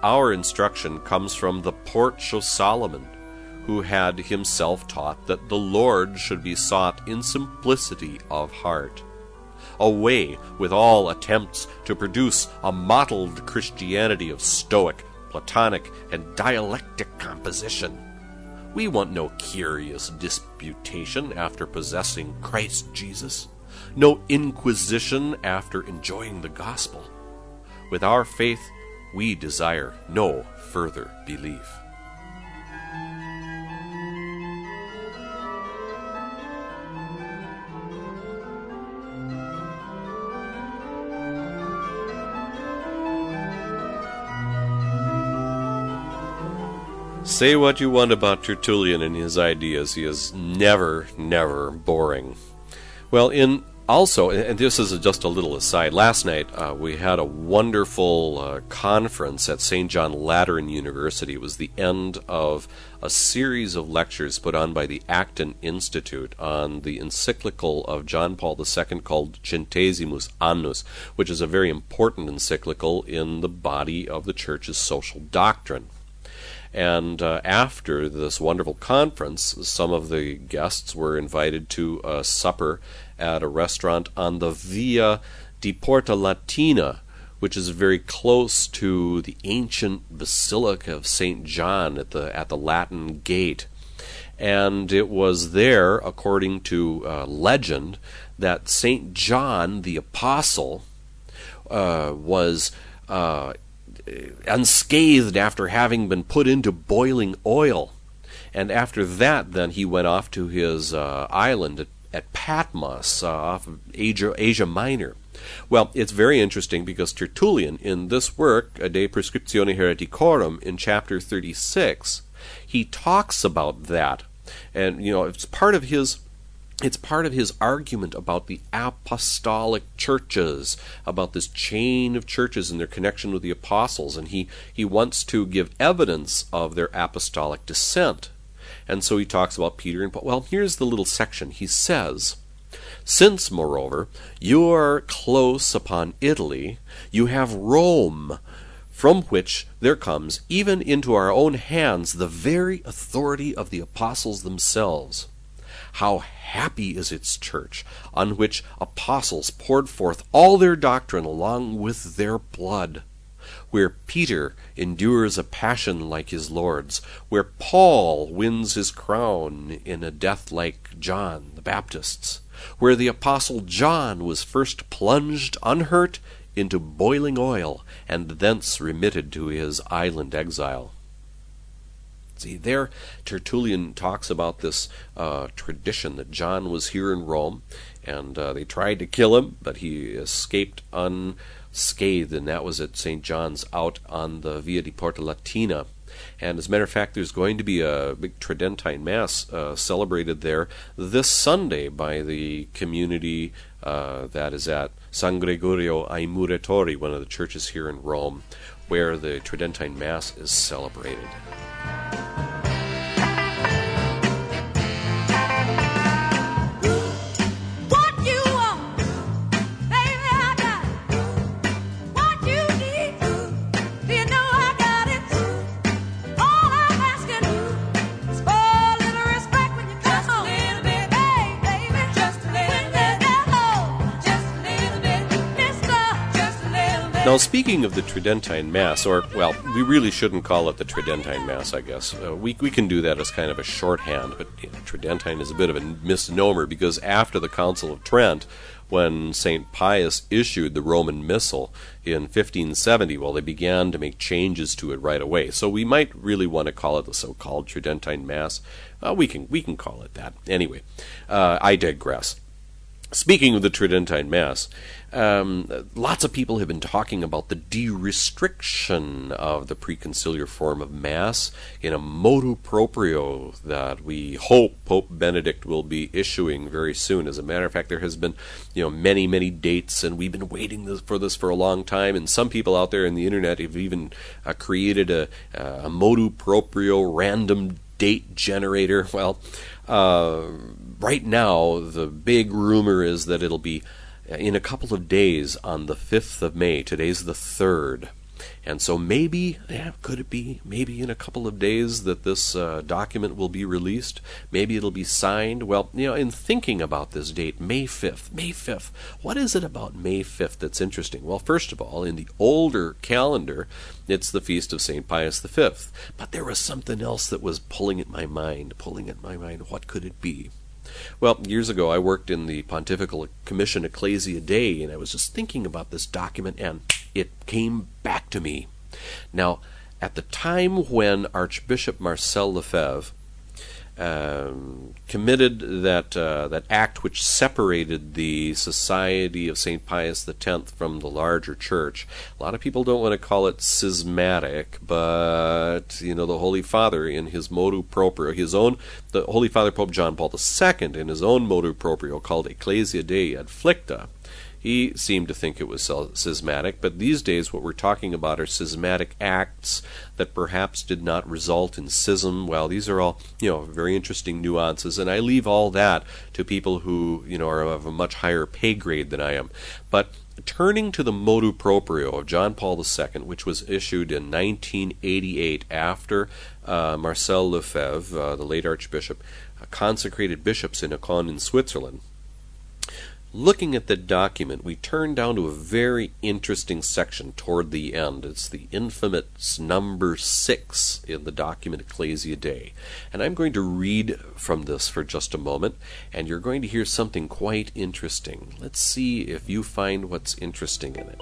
Our 0.02 0.34
instruction 0.34 1.00
comes 1.02 1.36
from 1.36 1.62
the 1.62 1.74
Porch 1.74 2.34
of 2.34 2.44
Solomon, 2.44 3.08
who 3.65 3.82
had 3.82 4.19
himself 4.19 4.88
taught 4.88 5.28
that 5.28 5.50
the 5.50 5.58
Lord 5.58 6.17
should 6.17 6.43
be 6.43 6.56
sought 6.56 7.08
in 7.08 7.21
simplicity 7.21 8.19
of 8.30 8.52
heart. 8.52 9.04
Away 9.80 10.38
with 10.58 10.71
all 10.71 11.10
attempts 11.10 11.67
to 11.86 11.95
produce 11.95 12.47
a 12.63 12.71
mottled 12.71 13.45
Christianity 13.45 14.30
of 14.30 14.41
Stoic, 14.41 15.04
Platonic, 15.30 15.91
and 16.12 16.36
dialectic 16.36 17.17
composition. 17.17 17.97
We 18.74 18.88
want 18.88 19.12
no 19.12 19.30
curious 19.38 20.10
disputation 20.10 21.34
after 21.34 21.65
possessing 21.65 22.36
Christ 22.41 22.93
Jesus, 22.93 23.47
no 23.95 24.21
inquisition 24.30 25.36
after 25.43 25.82
enjoying 25.84 26.41
the 26.41 26.50
gospel. 26.50 27.04
With 27.91 28.04
our 28.04 28.24
faith, 28.24 28.62
we 29.13 29.36
desire 29.36 29.93
no 30.08 30.43
further 30.71 31.12
belief. 31.26 31.81
Say 47.32 47.56
what 47.56 47.80
you 47.80 47.89
want 47.89 48.12
about 48.12 48.44
Tertullian 48.44 49.02
and 49.02 49.15
his 49.15 49.38
ideas, 49.38 49.94
he 49.94 50.04
is 50.04 50.34
never, 50.34 51.08
never 51.17 51.72
boring. 51.72 52.36
Well, 53.10 53.30
in 53.30 53.63
also, 53.88 54.30
and 54.32 54.60
this 54.60 54.78
is 54.78 54.96
just 55.00 55.24
a 55.24 55.30
little 55.30 55.56
aside, 55.56 55.94
last 55.94 56.26
night 56.26 56.50
uh, 56.54 56.76
we 56.78 56.98
had 56.98 57.20
a 57.20 57.24
wonderful 57.24 58.38
uh, 58.38 58.60
conference 58.67 59.48
at 59.48 59.62
St. 59.62 59.89
John 59.89 60.12
Lateran 60.12 60.67
University. 60.67 61.34
It 61.34 61.41
was 61.41 61.56
the 61.56 61.72
end 61.78 62.20
of 62.28 62.67
a 63.02 63.10
series 63.10 63.76
of 63.76 63.89
lectures 63.89 64.38
put 64.38 64.54
on 64.54 64.74
by 64.74 64.86
the 64.86 65.02
Acton 65.08 65.56
Institute 65.62 66.36
on 66.38 66.82
the 66.82 67.00
encyclical 67.00 67.86
of 67.86 68.06
John 68.06 68.36
Paul 68.36 68.60
II 68.60 69.00
called 69.00 69.41
Centesimus 69.41 70.30
Annus, 70.41 70.84
which 71.15 71.30
is 71.30 71.39
a 71.39 71.48
very 71.48 71.70
important 71.70 72.28
encyclical 72.28 73.04
in 73.04 73.39
the 73.39 73.50
body 73.50 74.08
of 74.08 74.26
the 74.26 74.34
Church's 74.34 74.78
social 74.78 75.22
doctrine. 75.22 75.88
And 76.74 77.22
uh, 77.22 77.42
after 77.44 78.08
this 78.08 78.40
wonderful 78.40 78.76
conference, 78.76 79.56
some 79.64 79.92
of 79.92 80.10
the 80.10 80.36
guests 80.36 80.96
were 80.96 81.18
invited 81.18 81.70
to 81.72 82.00
a 82.04 82.24
supper 82.24 82.80
at 83.20 83.44
a 83.44 83.48
restaurant 83.48 84.10
on 84.16 84.40
the 84.40 84.52
Via 84.52 85.20
di 85.60 85.74
Porta 85.74 86.16
Latina, 86.16 87.02
which 87.40 87.58
is 87.58 87.70
very 87.70 88.00
close 88.00 88.68
to 88.68 89.22
the 89.24 89.36
ancient 89.44 90.18
Basilica 90.18 90.96
of 90.96 91.08
St. 91.08 91.44
John 91.44 91.98
at 91.98 92.12
the, 92.12 92.36
at 92.36 92.50
the 92.50 92.58
Latin 92.58 93.20
Gate. 93.24 93.68
And 94.40 94.92
it 94.92 95.10
was 95.10 95.52
there, 95.52 95.98
according 95.98 96.62
to 96.62 97.04
uh, 97.06 97.26
legend, 97.26 98.00
that 98.40 98.70
St. 98.70 99.14
John 99.14 99.82
the 99.82 99.98
Apostle 99.98 100.84
uh, 101.70 102.14
was 102.16 102.72
uh, 103.10 103.54
unscathed 104.47 105.38
after 105.38 105.67
having 105.67 106.08
been 106.08 106.24
put 106.24 106.47
into 106.47 106.71
boiling 106.71 107.36
oil. 107.45 107.93
And 108.54 108.71
after 108.71 109.06
that, 109.06 109.54
then 109.54 109.71
he 109.71 109.86
went 109.86 110.08
off 110.08 110.30
to 110.32 110.47
his 110.47 110.93
uh, 110.93 111.28
island 111.30 111.80
at, 111.80 111.88
at 112.13 112.34
Patmos, 112.34 113.24
uh, 113.24 113.32
off 113.32 113.67
of 113.67 113.80
Asia, 113.93 114.34
Asia 114.38 114.65
Minor. 114.65 115.15
Well, 115.69 115.91
it's 115.93 116.12
very 116.12 116.39
interesting 116.39 116.84
because 116.86 117.13
Tertullian, 117.13 117.78
in 117.78 118.10
this 118.10 118.38
work, 118.38 118.76
De 118.76 119.08
Prescriptione 119.08 119.78
Hereticorum, 119.78 120.62
in 120.62 120.78
chapter 120.78 121.19
36, 121.19 122.24
he 122.65 122.86
talks 122.86 123.43
about 123.43 123.84
that. 123.84 124.24
And, 124.74 125.04
you 125.04 125.13
know, 125.13 125.24
it's 125.24 125.45
part 125.45 125.76
of 125.76 125.84
his 125.84 126.19
it's 126.84 126.98
part 126.98 127.26
of 127.26 127.34
his 127.34 127.54
argument 127.62 128.15
about 128.15 128.48
the 128.48 128.62
apostolic 128.74 129.84
churches, 129.98 130.78
about 131.06 131.34
this 131.34 131.48
chain 131.48 132.15
of 132.15 132.26
churches 132.26 132.72
and 132.72 132.80
their 132.80 132.88
connection 132.88 133.32
with 133.32 133.41
the 133.41 133.52
apostles, 133.52 134.17
and 134.17 134.30
he, 134.30 134.48
he 134.74 134.86
wants 134.86 135.24
to 135.26 135.46
give 135.46 135.70
evidence 135.80 136.46
of 136.52 136.76
their 136.76 136.89
apostolic 136.94 137.65
descent. 137.65 138.30
And 138.88 139.04
so 139.04 139.17
he 139.17 139.26
talks 139.26 139.58
about 139.58 139.78
Peter 139.78 140.04
and 140.04 140.12
Paul. 140.12 140.24
Well, 140.26 140.41
here's 140.41 140.78
the 140.78 140.86
little 140.86 141.06
section. 141.06 141.52
He 141.52 141.67
says, 141.67 142.38
Since, 143.04 143.52
moreover, 143.52 144.08
you 144.39 144.70
are 144.70 145.02
close 145.02 145.76
upon 145.76 146.13
Italy, 146.22 146.80
you 147.12 147.28
have 147.28 147.54
Rome, 147.54 148.39
from 148.89 149.24
which 149.24 149.67
there 149.80 149.96
comes, 149.96 150.41
even 150.50 150.82
into 150.82 151.13
our 151.13 151.32
own 151.32 151.56
hands, 151.56 152.13
the 152.13 152.28
very 152.28 152.82
authority 152.86 153.56
of 153.56 153.70
the 153.70 153.80
apostles 153.80 154.44
themselves. 154.44 155.28
How 155.94 156.20
happy 156.20 156.96
is 156.96 157.12
its 157.12 157.38
church, 157.38 157.86
on 158.14 158.38
which 158.38 158.64
apostles 158.80 159.52
poured 159.52 159.90
forth 159.90 160.24
all 160.32 160.58
their 160.58 160.76
doctrine 160.76 161.26
along 161.26 161.80
with 161.80 162.16
their 162.16 162.40
blood! 162.40 163.04
Where 163.72 163.90
Peter 163.90 164.56
endures 164.76 165.38
a 165.38 165.44
passion 165.44 166.10
like 166.10 166.30
his 166.30 166.52
Lord's, 166.52 167.00
where 167.30 167.44
Paul 167.44 168.28
wins 168.30 168.76
his 168.76 168.92
crown 168.92 169.82
in 169.84 170.04
a 170.04 170.12
death 170.12 170.52
like 170.52 171.00
John 171.00 171.52
the 171.56 171.62
Baptist's, 171.62 172.42
where 172.80 172.96
the 172.96 173.08
apostle 173.08 173.62
John 173.62 174.24
was 174.24 174.44
first 174.44 174.90
plunged 174.90 175.58
unhurt 175.64 176.20
into 176.56 176.80
boiling 176.80 177.38
oil, 177.38 177.84
and 178.08 178.30
thence 178.40 178.80
remitted 178.80 179.32
to 179.34 179.48
his 179.48 179.82
island 179.88 180.36
exile. 180.36 180.94
See, 182.42 182.58
there 182.58 182.90
Tertullian 183.24 183.94
talks 183.94 184.32
about 184.32 184.60
this 184.60 184.90
uh, 185.16 185.50
tradition 185.56 186.16
that 186.16 186.32
John 186.32 186.72
was 186.72 186.88
here 186.88 187.14
in 187.14 187.28
Rome, 187.28 187.62
and 188.04 188.36
uh, 188.36 188.54
they 188.54 188.64
tried 188.64 188.98
to 188.98 189.06
kill 189.06 189.38
him, 189.38 189.58
but 189.62 189.78
he 189.78 190.14
escaped 190.14 190.82
unscathed, 190.92 192.34
and 192.34 192.48
that 192.48 192.64
was 192.64 192.82
at 192.82 192.98
St. 192.98 193.22
John's 193.22 193.64
out 193.72 194.00
on 194.10 194.42
the 194.42 194.60
Via 194.60 194.82
di 194.82 194.90
Porta 194.90 195.24
Latina. 195.24 195.86
And 196.40 196.58
as 196.58 196.68
a 196.68 196.72
matter 196.72 196.84
of 196.84 196.90
fact, 196.90 197.14
there's 197.14 197.32
going 197.32 197.60
to 197.60 197.64
be 197.64 197.82
a 197.82 198.16
big 198.20 198.40
Tridentine 198.40 199.04
Mass 199.04 199.48
uh, 199.54 199.76
celebrated 199.76 200.42
there 200.42 200.68
this 200.98 201.30
Sunday 201.30 201.90
by 201.90 202.24
the 202.24 202.70
community 202.74 203.54
uh, 203.84 204.26
that 204.28 204.52
is 204.52 204.68
at 204.68 204.90
San 205.12 205.38
Gregorio 205.38 206.08
ai 206.08 206.26
Muratori, 206.26 206.98
one 206.98 207.14
of 207.14 207.20
the 207.20 207.26
churches 207.28 207.70
here 207.70 207.88
in 207.88 208.02
Rome, 208.02 208.42
where 208.88 209.16
the 209.16 209.40
Tridentine 209.42 209.98
Mass 210.00 210.36
is 210.38 210.50
celebrated. 210.50 211.30
Now, 237.32 237.38
speaking 237.38 237.86
of 237.86 237.96
the 237.96 238.02
Tridentine 238.02 238.74
Mass, 238.74 239.06
or, 239.06 239.24
well, 239.34 239.56
we 239.74 239.84
really 239.84 240.12
shouldn't 240.12 240.44
call 240.44 240.67
it 240.67 240.76
the 240.76 240.84
Tridentine 240.84 241.46
Mass, 241.46 241.74
I 241.74 241.80
guess. 241.80 242.13
Uh, 242.13 242.36
we, 242.36 242.58
we 242.60 242.70
can 242.70 242.89
do 242.89 243.00
that 243.04 243.22
as 243.22 243.32
kind 243.32 243.50
of 243.50 243.58
a 243.58 243.63
shorthand, 243.63 244.34
but 244.38 244.50
you 244.62 244.70
know, 244.70 244.80
Tridentine 244.80 245.39
is 245.39 245.50
a 245.50 245.56
bit 245.56 245.70
of 245.70 245.78
a 245.78 245.80
misnomer 245.80 246.65
because 246.65 247.00
after 247.00 247.39
the 247.39 247.48
Council 247.48 247.94
of 247.94 248.04
Trent, 248.04 248.46
when 248.89 249.32
St. 249.32 249.72
Pius 249.72 250.24
issued 250.30 250.74
the 250.74 250.82
Roman 250.82 251.26
Missal 251.26 251.74
in 252.04 252.24
1570, 252.24 253.17
well, 253.17 253.32
they 253.32 253.39
began 253.39 253.94
to 253.94 253.98
make 253.98 254.17
changes 254.17 254.76
to 254.76 254.91
it 254.91 255.02
right 255.02 255.22
away. 255.22 255.52
So 255.52 255.70
we 255.70 255.86
might 255.86 256.13
really 256.13 256.48
want 256.48 256.65
to 256.65 256.74
call 256.74 256.98
it 256.98 257.06
the 257.06 257.13
so 257.13 257.34
called 257.34 257.65
Tridentine 257.65 258.28
Mass. 258.28 258.60
Uh, 259.02 259.13
we, 259.13 259.26
can, 259.26 259.48
we 259.48 259.62
can 259.62 259.78
call 259.78 260.02
it 260.02 260.15
that. 260.15 260.34
Anyway, 260.50 260.82
uh, 261.30 261.60
I 261.62 261.78
digress. 261.78 262.41
Speaking 263.13 263.56
of 263.56 263.62
the 263.62 263.70
Tridentine 263.70 264.30
Mass, 264.30 264.70
um, 265.13 265.89
lots 265.93 266.24
of 266.24 266.32
people 266.32 266.60
have 266.60 266.67
been 266.67 266.80
talking 266.80 267.24
about 267.24 267.50
the 267.50 267.56
de-restriction 267.56 269.32
of 269.34 269.67
the 269.67 269.76
preconciliar 269.76 270.47
form 270.47 270.82
of 270.82 270.91
Mass 270.91 271.52
in 271.82 271.93
a 271.93 271.97
motu 271.97 272.56
proprio 272.56 273.52
that 273.65 274.02
we 274.02 274.36
hope 274.36 274.84
Pope 274.86 275.08
Benedict 275.10 275.65
will 275.65 275.84
be 275.84 276.10
issuing 276.13 276.69
very 276.69 276.93
soon. 276.93 277.28
As 277.28 277.38
a 277.38 277.43
matter 277.43 277.65
of 277.65 277.74
fact, 277.74 277.89
there 277.89 278.00
has 278.00 278.15
been, 278.15 278.36
you 278.74 278.84
know, 278.84 278.89
many, 278.89 279.28
many 279.28 279.50
dates, 279.50 280.04
and 280.04 280.17
we've 280.17 280.32
been 280.32 280.50
waiting 280.50 280.97
for 281.00 281.17
this 281.17 281.36
for 281.36 281.50
a 281.50 281.56
long 281.56 281.84
time. 281.84 282.15
And 282.15 282.30
some 282.30 282.50
people 282.50 282.76
out 282.76 282.91
there 282.91 283.06
in 283.06 283.15
the 283.15 283.26
internet 283.26 283.60
have 283.60 283.76
even 283.76 284.13
uh, 284.45 284.54
created 284.54 285.10
a, 285.10 285.28
a 285.54 285.89
motu 285.89 286.30
proprio 286.30 287.02
random 287.02 287.78
date 287.97 288.36
generator. 288.36 289.08
Well, 289.13 289.39
uh, 289.88 290.43
right 291.00 291.26
now, 291.26 291.80
the 291.80 292.08
big 292.08 292.54
rumor 292.54 293.04
is 293.04 293.26
that 293.26 293.43
it'll 293.43 293.58
be 293.58 293.84
in 294.36 294.56
a 294.56 294.60
couple 294.60 294.94
of 294.94 295.08
days 295.08 295.58
on 295.58 295.86
the 295.86 295.96
5th 295.96 296.41
of 296.41 296.56
May. 296.56 296.84
Today's 296.84 297.26
the 297.26 297.34
3rd. 297.34 298.10
And 298.65 298.82
so 298.82 298.98
maybe, 298.98 299.60
yeah, 299.70 299.91
could 300.02 300.20
it 300.20 300.30
be, 300.30 300.62
maybe 300.63 301.02
in 301.02 301.10
a 301.10 301.15
couple 301.15 301.48
of 301.48 301.60
days 301.60 302.04
that 302.04 302.24
this 302.24 302.56
uh, 302.56 302.82
document 302.86 303.36
will 303.36 303.50
be 303.50 303.65
released? 303.65 304.22
Maybe 304.52 304.76
it'll 304.76 304.91
be 304.91 305.04
signed? 305.04 305.63
Well, 305.63 305.89
you 305.94 306.08
know, 306.08 306.13
in 306.13 306.32
thinking 306.32 306.82
about 306.82 307.12
this 307.12 307.32
date, 307.32 307.60
May 307.60 307.86
5th, 307.86 308.32
May 308.32 308.50
5th, 308.50 308.91
what 309.22 309.38
is 309.38 309.56
it 309.56 309.63
about 309.63 309.96
May 309.96 310.24
5th 310.24 310.58
that's 310.58 310.82
interesting? 310.82 311.24
Well, 311.24 311.39
first 311.39 311.72
of 311.72 311.82
all, 311.82 312.04
in 312.04 312.15
the 312.15 312.28
older 312.39 312.96
calendar, 313.02 313.67
it's 314.08 314.32
the 314.32 314.41
feast 314.41 314.74
of 314.74 314.82
St. 314.82 315.08
Pius 315.08 315.39
V. 315.39 315.70
But 316.17 316.32
there 316.32 316.46
was 316.46 316.60
something 316.60 317.02
else 317.02 317.28
that 317.30 317.41
was 317.41 317.60
pulling 317.60 318.00
at 318.00 318.10
my 318.10 318.26
mind, 318.26 318.76
pulling 318.78 319.10
at 319.10 319.24
my 319.24 319.38
mind. 319.38 319.70
What 319.70 319.88
could 319.88 320.06
it 320.06 320.22
be? 320.22 320.50
Well, 321.20 321.40
years 321.48 321.70
ago 321.70 321.92
I 321.92 321.98
worked 321.98 322.30
in 322.30 322.48
the 322.48 322.64
Pontifical 322.64 323.28
Commission 323.46 323.86
Ecclesia 323.86 324.42
Dei, 324.42 324.84
and 324.84 324.92
I 324.92 324.98
was 324.98 325.12
just 325.12 325.34
thinking 325.34 325.66
about 325.66 325.92
this 325.92 326.06
document, 326.06 326.60
and 326.60 326.82
it 327.14 327.32
came 327.46 327.88
back 328.04 328.30
to 328.32 328.42
me. 328.42 328.68
Now, 329.32 329.60
at 330.02 330.16
the 330.16 330.24
time 330.24 330.90
when 330.90 331.28
Archbishop 331.34 332.00
Marcel 332.00 332.54
Lefebvre 332.54 333.14
um, 333.98 334.96
committed 335.08 335.60
that 335.84 336.16
uh, 336.16 336.48
that 336.48 336.66
act 336.70 337.04
which 337.04 337.24
separated 337.24 338.14
the 338.14 338.54
Society 338.54 339.48
of 339.48 339.58
Saint 339.58 339.86
Pius 339.86 340.28
X 340.28 340.72
from 340.72 341.00
the 341.00 341.10
larger 341.10 341.56
church. 341.56 342.08
A 342.40 342.44
lot 342.44 342.56
of 342.56 342.62
people 342.62 342.84
don't 342.84 343.02
want 343.02 343.14
to 343.14 343.18
call 343.18 343.48
it 343.48 343.62
schismatic, 343.62 344.80
but 344.82 346.02
you 346.02 346.16
know 346.16 346.26
the 346.26 346.40
Holy 346.40 346.62
Father 346.62 347.08
in 347.08 347.28
his 347.28 347.52
motu 347.52 347.84
proprio, 347.84 348.34
his 348.34 348.56
own 348.56 348.78
the 349.12 349.24
Holy 349.24 349.50
Father 349.50 349.72
Pope 349.72 349.92
John 349.92 350.16
Paul 350.16 350.32
II 350.34 351.00
in 351.00 351.08
his 351.08 351.22
own 351.22 351.46
motu 351.46 351.74
proprio 351.74 352.20
called 352.20 352.48
Ecclesia 352.48 353.04
Dei 353.04 353.34
Adflicta 353.34 354.08
he 354.62 354.93
seemed 354.95 355.28
to 355.28 355.34
think 355.34 355.60
it 355.60 355.67
was 355.67 355.89
schismatic, 356.13 356.82
but 356.82 357.00
these 357.00 357.24
days 357.24 357.52
what 357.52 357.63
we're 357.63 357.74
talking 357.74 358.13
about 358.13 358.39
are 358.39 358.45
schismatic 358.45 359.15
acts 359.19 359.82
that 360.17 360.36
perhaps 360.36 360.84
did 360.84 361.02
not 361.02 361.28
result 361.28 361.80
in 361.80 361.89
schism. 361.89 362.45
Well, 362.45 362.67
these 362.67 362.88
are 362.88 363.02
all, 363.02 363.19
you 363.39 363.50
know, 363.50 363.62
very 363.62 363.95
interesting 363.95 364.39
nuances, 364.39 365.00
and 365.00 365.10
I 365.10 365.17
leave 365.17 365.47
all 365.47 365.71
that 365.71 366.04
to 366.34 366.45
people 366.45 366.82
who, 366.82 367.24
you 367.28 367.39
know, 367.39 367.50
are 367.50 367.63
of 367.63 367.88
a 367.88 367.91
much 367.91 368.13
higher 368.13 368.45
pay 368.45 368.76
grade 368.76 369.10
than 369.10 369.19
I 369.19 369.34
am. 369.34 369.50
But 369.89 370.13
turning 370.45 370.91
to 370.91 371.02
the 371.02 371.12
motu 371.12 371.52
proprio 371.52 372.12
of 372.12 372.28
John 372.28 372.54
Paul 372.54 372.78
II, 372.78 373.21
which 373.21 373.47
was 373.47 373.67
issued 373.67 374.12
in 374.12 374.30
1988 374.30 375.65
after 375.71 376.30
uh, 376.65 376.97
Marcel 376.97 377.50
Lefebvre, 377.50 378.21
uh, 378.21 378.36
the 378.36 378.45
late 378.45 378.67
Archbishop, 378.67 379.24
consecrated 379.71 380.43
bishops 380.43 380.84
in 380.84 380.91
Écône 380.91 381.30
in 381.30 381.39
Switzerland, 381.39 382.02
Looking 383.34 383.76
at 383.76 383.88
the 383.88 383.96
document, 383.96 384.65
we 384.65 384.76
turn 384.76 385.15
down 385.15 385.38
to 385.38 385.48
a 385.48 385.54
very 385.54 386.12
interesting 386.22 386.82
section 386.82 387.32
toward 387.32 387.72
the 387.72 387.94
end. 387.94 388.26
It's 388.26 388.50
the 388.50 388.67
infamous 388.72 389.58
number 389.58 390.17
six 390.17 391.02
in 391.08 391.24
the 391.24 391.32
document 391.32 391.82
Ecclesia 391.82 392.36
Dei. 392.36 392.74
And 393.13 393.24
I'm 393.24 393.34
going 393.34 393.54
to 393.54 393.62
read 393.62 394.20
from 394.36 394.63
this 394.63 394.89
for 394.89 395.06
just 395.06 395.34
a 395.34 395.38
moment, 395.38 395.76
and 396.12 396.28
you're 396.28 396.39
going 396.39 396.62
to 396.63 396.67
hear 396.67 396.84
something 396.84 397.30
quite 397.30 397.72
interesting. 397.74 398.56
Let's 398.60 398.82
see 398.82 399.22
if 399.22 399.50
you 399.50 399.63
find 399.63 400.10
what's 400.10 400.38
interesting 400.38 400.98
in 400.98 401.08
it. 401.08 401.22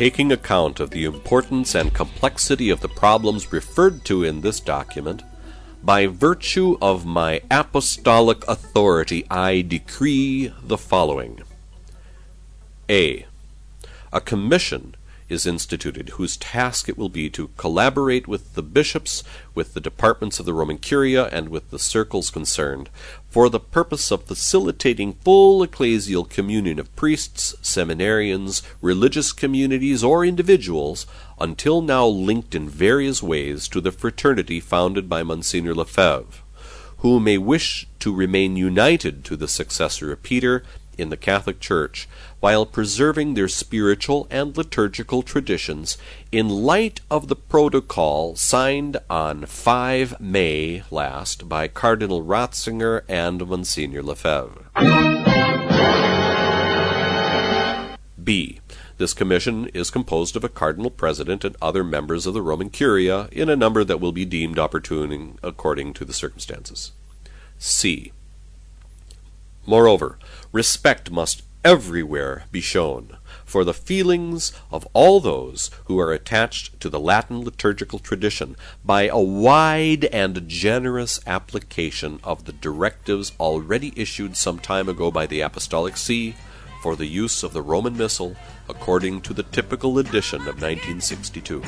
Taking 0.00 0.32
account 0.32 0.80
of 0.80 0.88
the 0.92 1.04
importance 1.04 1.74
and 1.74 1.92
complexity 1.92 2.70
of 2.70 2.80
the 2.80 2.88
problems 2.88 3.52
referred 3.52 4.02
to 4.02 4.24
in 4.24 4.40
this 4.40 4.58
document, 4.58 5.22
by 5.84 6.06
virtue 6.06 6.78
of 6.80 7.04
my 7.04 7.38
apostolic 7.50 8.42
authority, 8.48 9.26
I 9.28 9.60
decree 9.60 10.54
the 10.62 10.78
following 10.78 11.42
A. 12.88 13.26
A 14.10 14.22
commission 14.22 14.94
is 15.30 15.46
instituted, 15.46 16.10
whose 16.10 16.36
task 16.36 16.88
it 16.88 16.98
will 16.98 17.08
be 17.08 17.30
to 17.30 17.48
collaborate 17.56 18.26
with 18.26 18.54
the 18.54 18.62
bishops, 18.62 19.22
with 19.54 19.72
the 19.74 19.80
departments 19.80 20.40
of 20.40 20.46
the 20.46 20.52
Roman 20.52 20.76
Curia, 20.76 21.26
and 21.28 21.48
with 21.48 21.70
the 21.70 21.78
circles 21.78 22.30
concerned, 22.30 22.90
for 23.30 23.48
the 23.48 23.60
purpose 23.60 24.10
of 24.10 24.24
facilitating 24.24 25.12
full 25.24 25.64
ecclesial 25.64 26.28
communion 26.28 26.78
of 26.78 26.94
priests, 26.96 27.54
seminarians, 27.62 28.62
religious 28.82 29.32
communities, 29.32 30.02
or 30.02 30.24
individuals, 30.24 31.06
until 31.38 31.80
now 31.80 32.06
linked 32.06 32.54
in 32.54 32.68
various 32.68 33.22
ways 33.22 33.68
to 33.68 33.80
the 33.80 33.92
fraternity 33.92 34.58
founded 34.58 35.08
by 35.08 35.22
Monsignor 35.22 35.74
Lefebvre, 35.74 36.42
who 36.98 37.20
may 37.20 37.38
wish 37.38 37.86
to 38.00 38.14
remain 38.14 38.56
united 38.56 39.24
to 39.24 39.36
the 39.36 39.48
successor 39.48 40.12
of 40.12 40.22
Peter 40.22 40.62
in 40.98 41.08
the 41.08 41.16
Catholic 41.16 41.60
Church 41.60 42.08
while 42.40 42.66
preserving 42.66 43.34
their 43.34 43.48
spiritual 43.48 44.26
and 44.30 44.56
liturgical 44.56 45.22
traditions 45.22 45.96
in 46.32 46.48
light 46.48 47.00
of 47.10 47.28
the 47.28 47.36
protocol 47.36 48.34
signed 48.34 48.96
on 49.08 49.46
5 49.46 50.20
May 50.20 50.82
last 50.90 51.48
by 51.48 51.68
Cardinal 51.68 52.24
Ratzinger 52.24 53.02
and 53.08 53.46
Monsignor 53.46 54.02
Lefebvre. 54.02 54.64
B. 58.22 58.60
This 58.96 59.14
commission 59.14 59.66
is 59.68 59.90
composed 59.90 60.36
of 60.36 60.44
a 60.44 60.50
cardinal 60.50 60.90
president 60.90 61.42
and 61.42 61.56
other 61.62 61.82
members 61.82 62.26
of 62.26 62.34
the 62.34 62.42
Roman 62.42 62.68
Curia 62.68 63.28
in 63.32 63.48
a 63.48 63.56
number 63.56 63.82
that 63.82 64.00
will 64.00 64.12
be 64.12 64.26
deemed 64.26 64.58
opportune 64.58 65.38
according 65.42 65.94
to 65.94 66.04
the 66.04 66.12
circumstances. 66.12 66.92
C. 67.58 68.12
Moreover, 69.66 70.18
respect 70.52 71.10
must 71.10 71.42
everywhere 71.64 72.44
be 72.50 72.60
shown 72.60 73.16
for 73.44 73.64
the 73.64 73.74
feelings 73.74 74.52
of 74.70 74.86
all 74.92 75.20
those 75.20 75.70
who 75.86 75.98
are 75.98 76.12
attached 76.12 76.78
to 76.80 76.88
the 76.88 77.00
Latin 77.00 77.44
liturgical 77.44 77.98
tradition 77.98 78.56
by 78.84 79.08
a 79.08 79.18
wide 79.18 80.04
and 80.06 80.48
generous 80.48 81.20
application 81.26 82.20
of 82.24 82.44
the 82.44 82.52
directives 82.52 83.32
already 83.38 83.92
issued 83.96 84.36
some 84.36 84.58
time 84.58 84.88
ago 84.88 85.10
by 85.10 85.26
the 85.26 85.40
Apostolic 85.40 85.96
See 85.96 86.34
for 86.82 86.96
the 86.96 87.06
use 87.06 87.42
of 87.42 87.52
the 87.52 87.62
Roman 87.62 87.96
Missal 87.96 88.36
according 88.68 89.20
to 89.22 89.34
the 89.34 89.42
typical 89.42 89.98
edition 89.98 90.40
of 90.42 90.62
1962. 90.62 91.62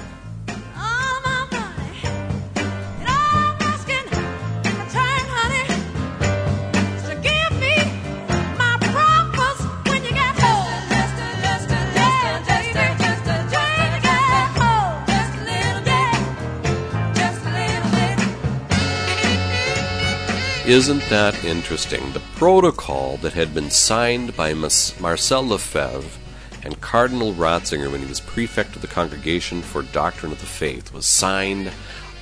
Isn't 20.72 21.02
that 21.10 21.44
interesting? 21.44 22.14
The 22.14 22.22
protocol 22.34 23.18
that 23.18 23.34
had 23.34 23.52
been 23.52 23.70
signed 23.70 24.34
by 24.34 24.54
Marcel 24.54 25.46
Lefebvre 25.46 26.18
and 26.64 26.80
Cardinal 26.80 27.34
Ratzinger 27.34 27.92
when 27.92 28.00
he 28.00 28.06
was 28.06 28.20
prefect 28.20 28.74
of 28.74 28.80
the 28.80 28.88
Congregation 28.88 29.60
for 29.60 29.82
Doctrine 29.82 30.32
of 30.32 30.40
the 30.40 30.46
Faith 30.46 30.94
was 30.94 31.06
signed 31.06 31.70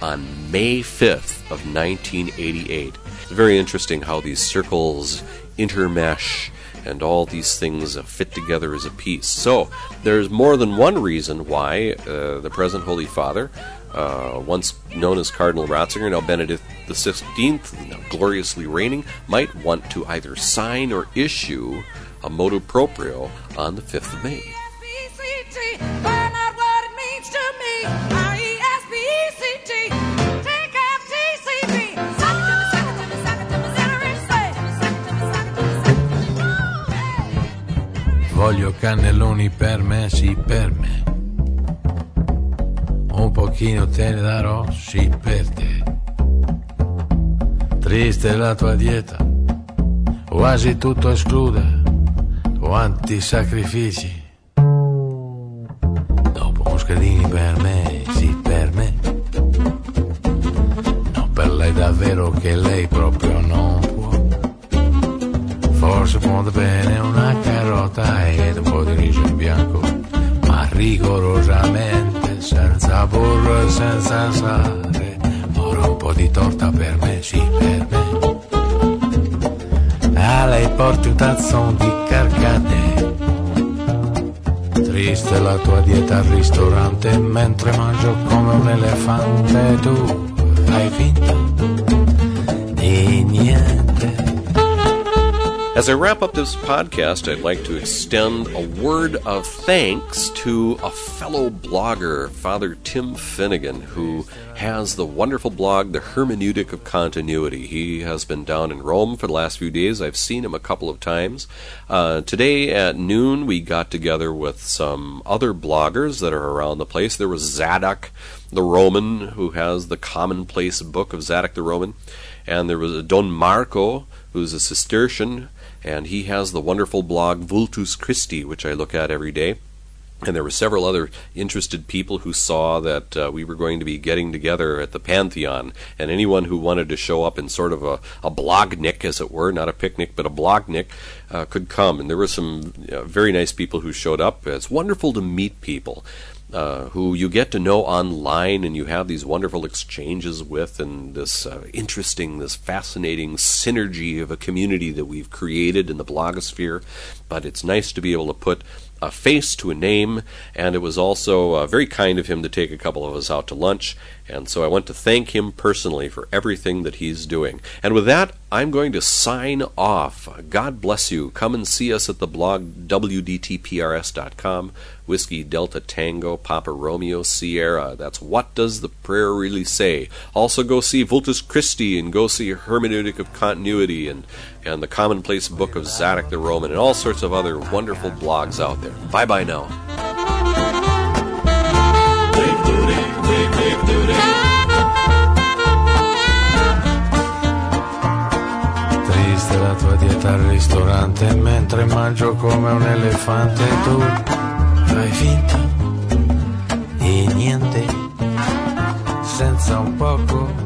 on 0.02 0.50
May 0.50 0.80
5th 0.80 1.42
of 1.52 1.64
1988. 1.64 2.92
It's 3.22 3.30
very 3.30 3.56
interesting 3.56 4.02
how 4.02 4.20
these 4.20 4.40
circles 4.40 5.22
intermesh 5.56 6.50
and 6.84 7.04
all 7.04 7.26
these 7.26 7.56
things 7.56 7.96
fit 8.00 8.34
together 8.34 8.74
as 8.74 8.84
a 8.84 8.90
piece. 8.90 9.28
So, 9.28 9.70
there's 10.02 10.28
more 10.28 10.56
than 10.56 10.76
one 10.76 11.00
reason 11.00 11.46
why 11.46 11.92
uh, 11.92 12.40
the 12.40 12.50
present 12.50 12.82
Holy 12.82 13.06
Father 13.06 13.48
uh, 13.94 14.42
once 14.44 14.74
known 14.94 15.18
as 15.18 15.30
Cardinal 15.30 15.66
Ratzinger, 15.66 16.10
now 16.10 16.20
Benedict 16.20 16.62
XVI, 16.86 17.88
now 17.88 18.00
gloriously 18.08 18.66
reigning, 18.66 19.04
might 19.28 19.54
want 19.56 19.90
to 19.90 20.06
either 20.06 20.36
sign 20.36 20.92
or 20.92 21.08
issue 21.14 21.82
a 22.22 22.30
motu 22.30 22.60
proprio 22.60 23.30
on 23.56 23.76
the 23.76 23.82
5th 23.82 24.12
of 24.14 24.24
May. 24.24 24.42
Voglio 38.40 38.72
cannelloni 38.72 39.50
per 39.50 39.82
me, 39.82 40.08
sì 40.08 40.34
per 40.34 40.72
me. 40.72 40.99
Un 43.24 43.32
pochino 43.32 43.86
te 43.86 44.10
ne 44.10 44.20
darò, 44.20 44.70
sì, 44.70 45.10
per 45.20 45.48
te. 45.50 45.82
Triste 47.78 48.36
la 48.36 48.54
tua 48.54 48.74
dieta, 48.74 49.16
quasi 50.26 50.78
tutto 50.78 51.10
esclude, 51.10 51.82
quanti 52.58 53.20
sacrifici. 53.20 54.19
Mentre 87.30 87.74
mangio 87.76 88.14
come 88.28 88.52
un 88.54 88.68
elefante. 88.68 89.78
Tu 89.80 90.28
hai 90.70 90.88
finto 90.90 91.99
As 95.80 95.88
I 95.88 95.94
wrap 95.94 96.20
up 96.20 96.34
this 96.34 96.56
podcast, 96.56 97.26
I'd 97.26 97.40
like 97.40 97.64
to 97.64 97.74
extend 97.74 98.48
a 98.48 98.68
word 98.82 99.16
of 99.24 99.46
thanks 99.46 100.28
to 100.28 100.78
a 100.82 100.90
fellow 100.90 101.48
blogger, 101.48 102.28
Father 102.28 102.74
Tim 102.84 103.14
Finigan, 103.14 103.80
who 103.80 104.26
has 104.56 104.96
the 104.96 105.06
wonderful 105.06 105.50
blog, 105.50 105.92
The 105.92 106.00
Hermeneutic 106.00 106.74
of 106.74 106.84
Continuity. 106.84 107.66
He 107.66 108.02
has 108.02 108.26
been 108.26 108.44
down 108.44 108.70
in 108.70 108.82
Rome 108.82 109.16
for 109.16 109.26
the 109.26 109.32
last 109.32 109.56
few 109.56 109.70
days. 109.70 110.02
I've 110.02 110.18
seen 110.18 110.44
him 110.44 110.52
a 110.52 110.58
couple 110.60 110.90
of 110.90 111.00
times. 111.00 111.48
Uh, 111.88 112.20
today 112.20 112.74
at 112.74 112.96
noon, 112.96 113.46
we 113.46 113.62
got 113.62 113.90
together 113.90 114.34
with 114.34 114.60
some 114.60 115.22
other 115.24 115.54
bloggers 115.54 116.20
that 116.20 116.34
are 116.34 116.50
around 116.50 116.76
the 116.76 116.84
place. 116.84 117.16
There 117.16 117.26
was 117.26 117.40
Zadok 117.40 118.10
the 118.52 118.62
Roman, 118.62 119.28
who 119.28 119.52
has 119.52 119.88
the 119.88 119.96
commonplace 119.96 120.82
book 120.82 121.14
of 121.14 121.22
Zadok 121.22 121.54
the 121.54 121.62
Roman, 121.62 121.94
and 122.46 122.68
there 122.68 122.76
was 122.76 123.02
Don 123.04 123.30
Marco, 123.30 124.06
who's 124.34 124.52
a 124.52 124.60
Cistercian 124.60 125.48
and 125.84 126.06
he 126.06 126.24
has 126.24 126.52
the 126.52 126.60
wonderful 126.60 127.02
blog 127.02 127.40
Vultus 127.42 127.98
Christi, 127.98 128.44
which 128.44 128.66
I 128.66 128.72
look 128.72 128.94
at 128.94 129.10
every 129.10 129.32
day. 129.32 129.58
And 130.22 130.36
there 130.36 130.44
were 130.44 130.50
several 130.50 130.84
other 130.84 131.10
interested 131.34 131.86
people 131.86 132.18
who 132.18 132.34
saw 132.34 132.78
that 132.80 133.16
uh, 133.16 133.30
we 133.32 133.42
were 133.42 133.54
going 133.54 133.78
to 133.78 133.86
be 133.86 133.96
getting 133.96 134.32
together 134.32 134.78
at 134.78 134.92
the 134.92 135.00
Pantheon, 135.00 135.72
and 135.98 136.10
anyone 136.10 136.44
who 136.44 136.58
wanted 136.58 136.90
to 136.90 136.96
show 136.96 137.24
up 137.24 137.38
in 137.38 137.48
sort 137.48 137.72
of 137.72 137.82
a, 137.82 138.00
a 138.22 138.30
blognik, 138.30 139.02
as 139.02 139.18
it 139.18 139.30
were, 139.30 139.50
not 139.50 139.70
a 139.70 139.72
picnic, 139.72 140.12
but 140.14 140.26
a 140.26 140.30
blognik, 140.30 140.88
uh, 141.30 141.46
could 141.46 141.70
come. 141.70 141.98
And 141.98 142.10
there 142.10 142.18
were 142.18 142.26
some 142.26 142.74
uh, 142.92 143.04
very 143.04 143.32
nice 143.32 143.52
people 143.52 143.80
who 143.80 143.92
showed 143.92 144.20
up. 144.20 144.46
It's 144.46 144.70
wonderful 144.70 145.14
to 145.14 145.22
meet 145.22 145.58
people 145.62 146.04
uh, 146.52 146.88
who 146.90 147.14
you 147.14 147.28
get 147.28 147.50
to 147.52 147.58
know 147.58 147.82
online 147.82 148.64
and 148.64 148.76
you 148.76 148.86
have 148.86 149.08
these 149.08 149.24
wonderful 149.24 149.64
exchanges 149.64 150.42
with, 150.42 150.80
and 150.80 151.14
this 151.14 151.46
uh, 151.46 151.66
interesting, 151.72 152.38
this 152.38 152.56
fascinating 152.56 153.36
synergy 153.36 154.20
of 154.20 154.30
a 154.30 154.36
community 154.36 154.90
that 154.92 155.04
we've 155.04 155.30
created 155.30 155.90
in 155.90 155.96
the 155.96 156.04
blogosphere. 156.04 156.82
But 157.28 157.44
it's 157.44 157.64
nice 157.64 157.92
to 157.92 158.00
be 158.00 158.12
able 158.12 158.26
to 158.28 158.34
put 158.34 158.62
a 159.02 159.10
face 159.10 159.56
to 159.56 159.70
a 159.70 159.74
name, 159.74 160.22
and 160.54 160.74
it 160.74 160.78
was 160.80 160.98
also 160.98 161.54
uh, 161.54 161.66
very 161.66 161.86
kind 161.86 162.18
of 162.18 162.26
him 162.26 162.42
to 162.42 162.48
take 162.48 162.70
a 162.70 162.78
couple 162.78 163.06
of 163.06 163.14
us 163.14 163.30
out 163.30 163.46
to 163.48 163.54
lunch. 163.54 163.96
And 164.30 164.48
so 164.48 164.64
I 164.64 164.68
want 164.68 164.86
to 164.86 164.94
thank 164.94 165.34
him 165.34 165.52
personally 165.52 166.08
for 166.08 166.28
everything 166.32 166.82
that 166.84 166.94
he's 166.96 167.26
doing. 167.26 167.60
And 167.82 167.92
with 167.92 168.06
that, 168.06 168.32
I'm 168.52 168.70
going 168.70 168.92
to 168.92 169.02
sign 169.02 169.62
off. 169.76 170.28
God 170.48 170.80
bless 170.80 171.10
you. 171.12 171.30
Come 171.30 171.54
and 171.54 171.66
see 171.68 171.92
us 171.92 172.08
at 172.08 172.18
the 172.18 172.26
blog 172.26 172.86
wdtprs.com. 172.88 174.72
Whiskey 175.06 175.42
Delta 175.42 175.80
Tango 175.80 176.36
Papa 176.36 176.70
Romeo 176.70 177.24
Sierra. 177.24 177.96
That's 177.98 178.22
what 178.22 178.54
does 178.54 178.80
the 178.80 178.88
prayer 178.88 179.32
really 179.32 179.64
say. 179.64 180.08
Also 180.34 180.62
go 180.62 180.80
see 180.80 181.04
Vultus 181.04 181.46
Christi 181.46 181.98
and 181.98 182.12
go 182.12 182.28
see 182.28 182.54
Hermeneutic 182.54 183.18
of 183.18 183.32
Continuity 183.32 184.08
and, 184.08 184.24
and 184.64 184.80
the 184.80 184.86
Commonplace 184.86 185.48
Book 185.48 185.74
of 185.74 185.86
Zadok 185.86 186.30
the 186.30 186.38
Roman 186.38 186.70
and 186.70 186.78
all 186.78 186.94
sorts 186.94 187.24
of 187.24 187.32
other 187.32 187.58
wonderful 187.58 188.12
blogs 188.12 188.60
out 188.60 188.80
there. 188.82 188.92
Bye 189.10 189.26
bye 189.26 189.44
now. 189.44 190.09
Dieta 200.20 200.34
al 200.34 200.40
ristorante 200.50 201.34
mentre 201.34 201.84
mangio 201.86 202.34
come 202.34 202.70
un 202.70 202.82
elefante 202.82 203.64
tu 203.84 204.00
fai 204.84 205.10
finta 205.10 205.58
di 206.98 207.26
niente 207.34 207.84
senza 209.22 209.78
un 209.78 209.96
poco 209.96 210.59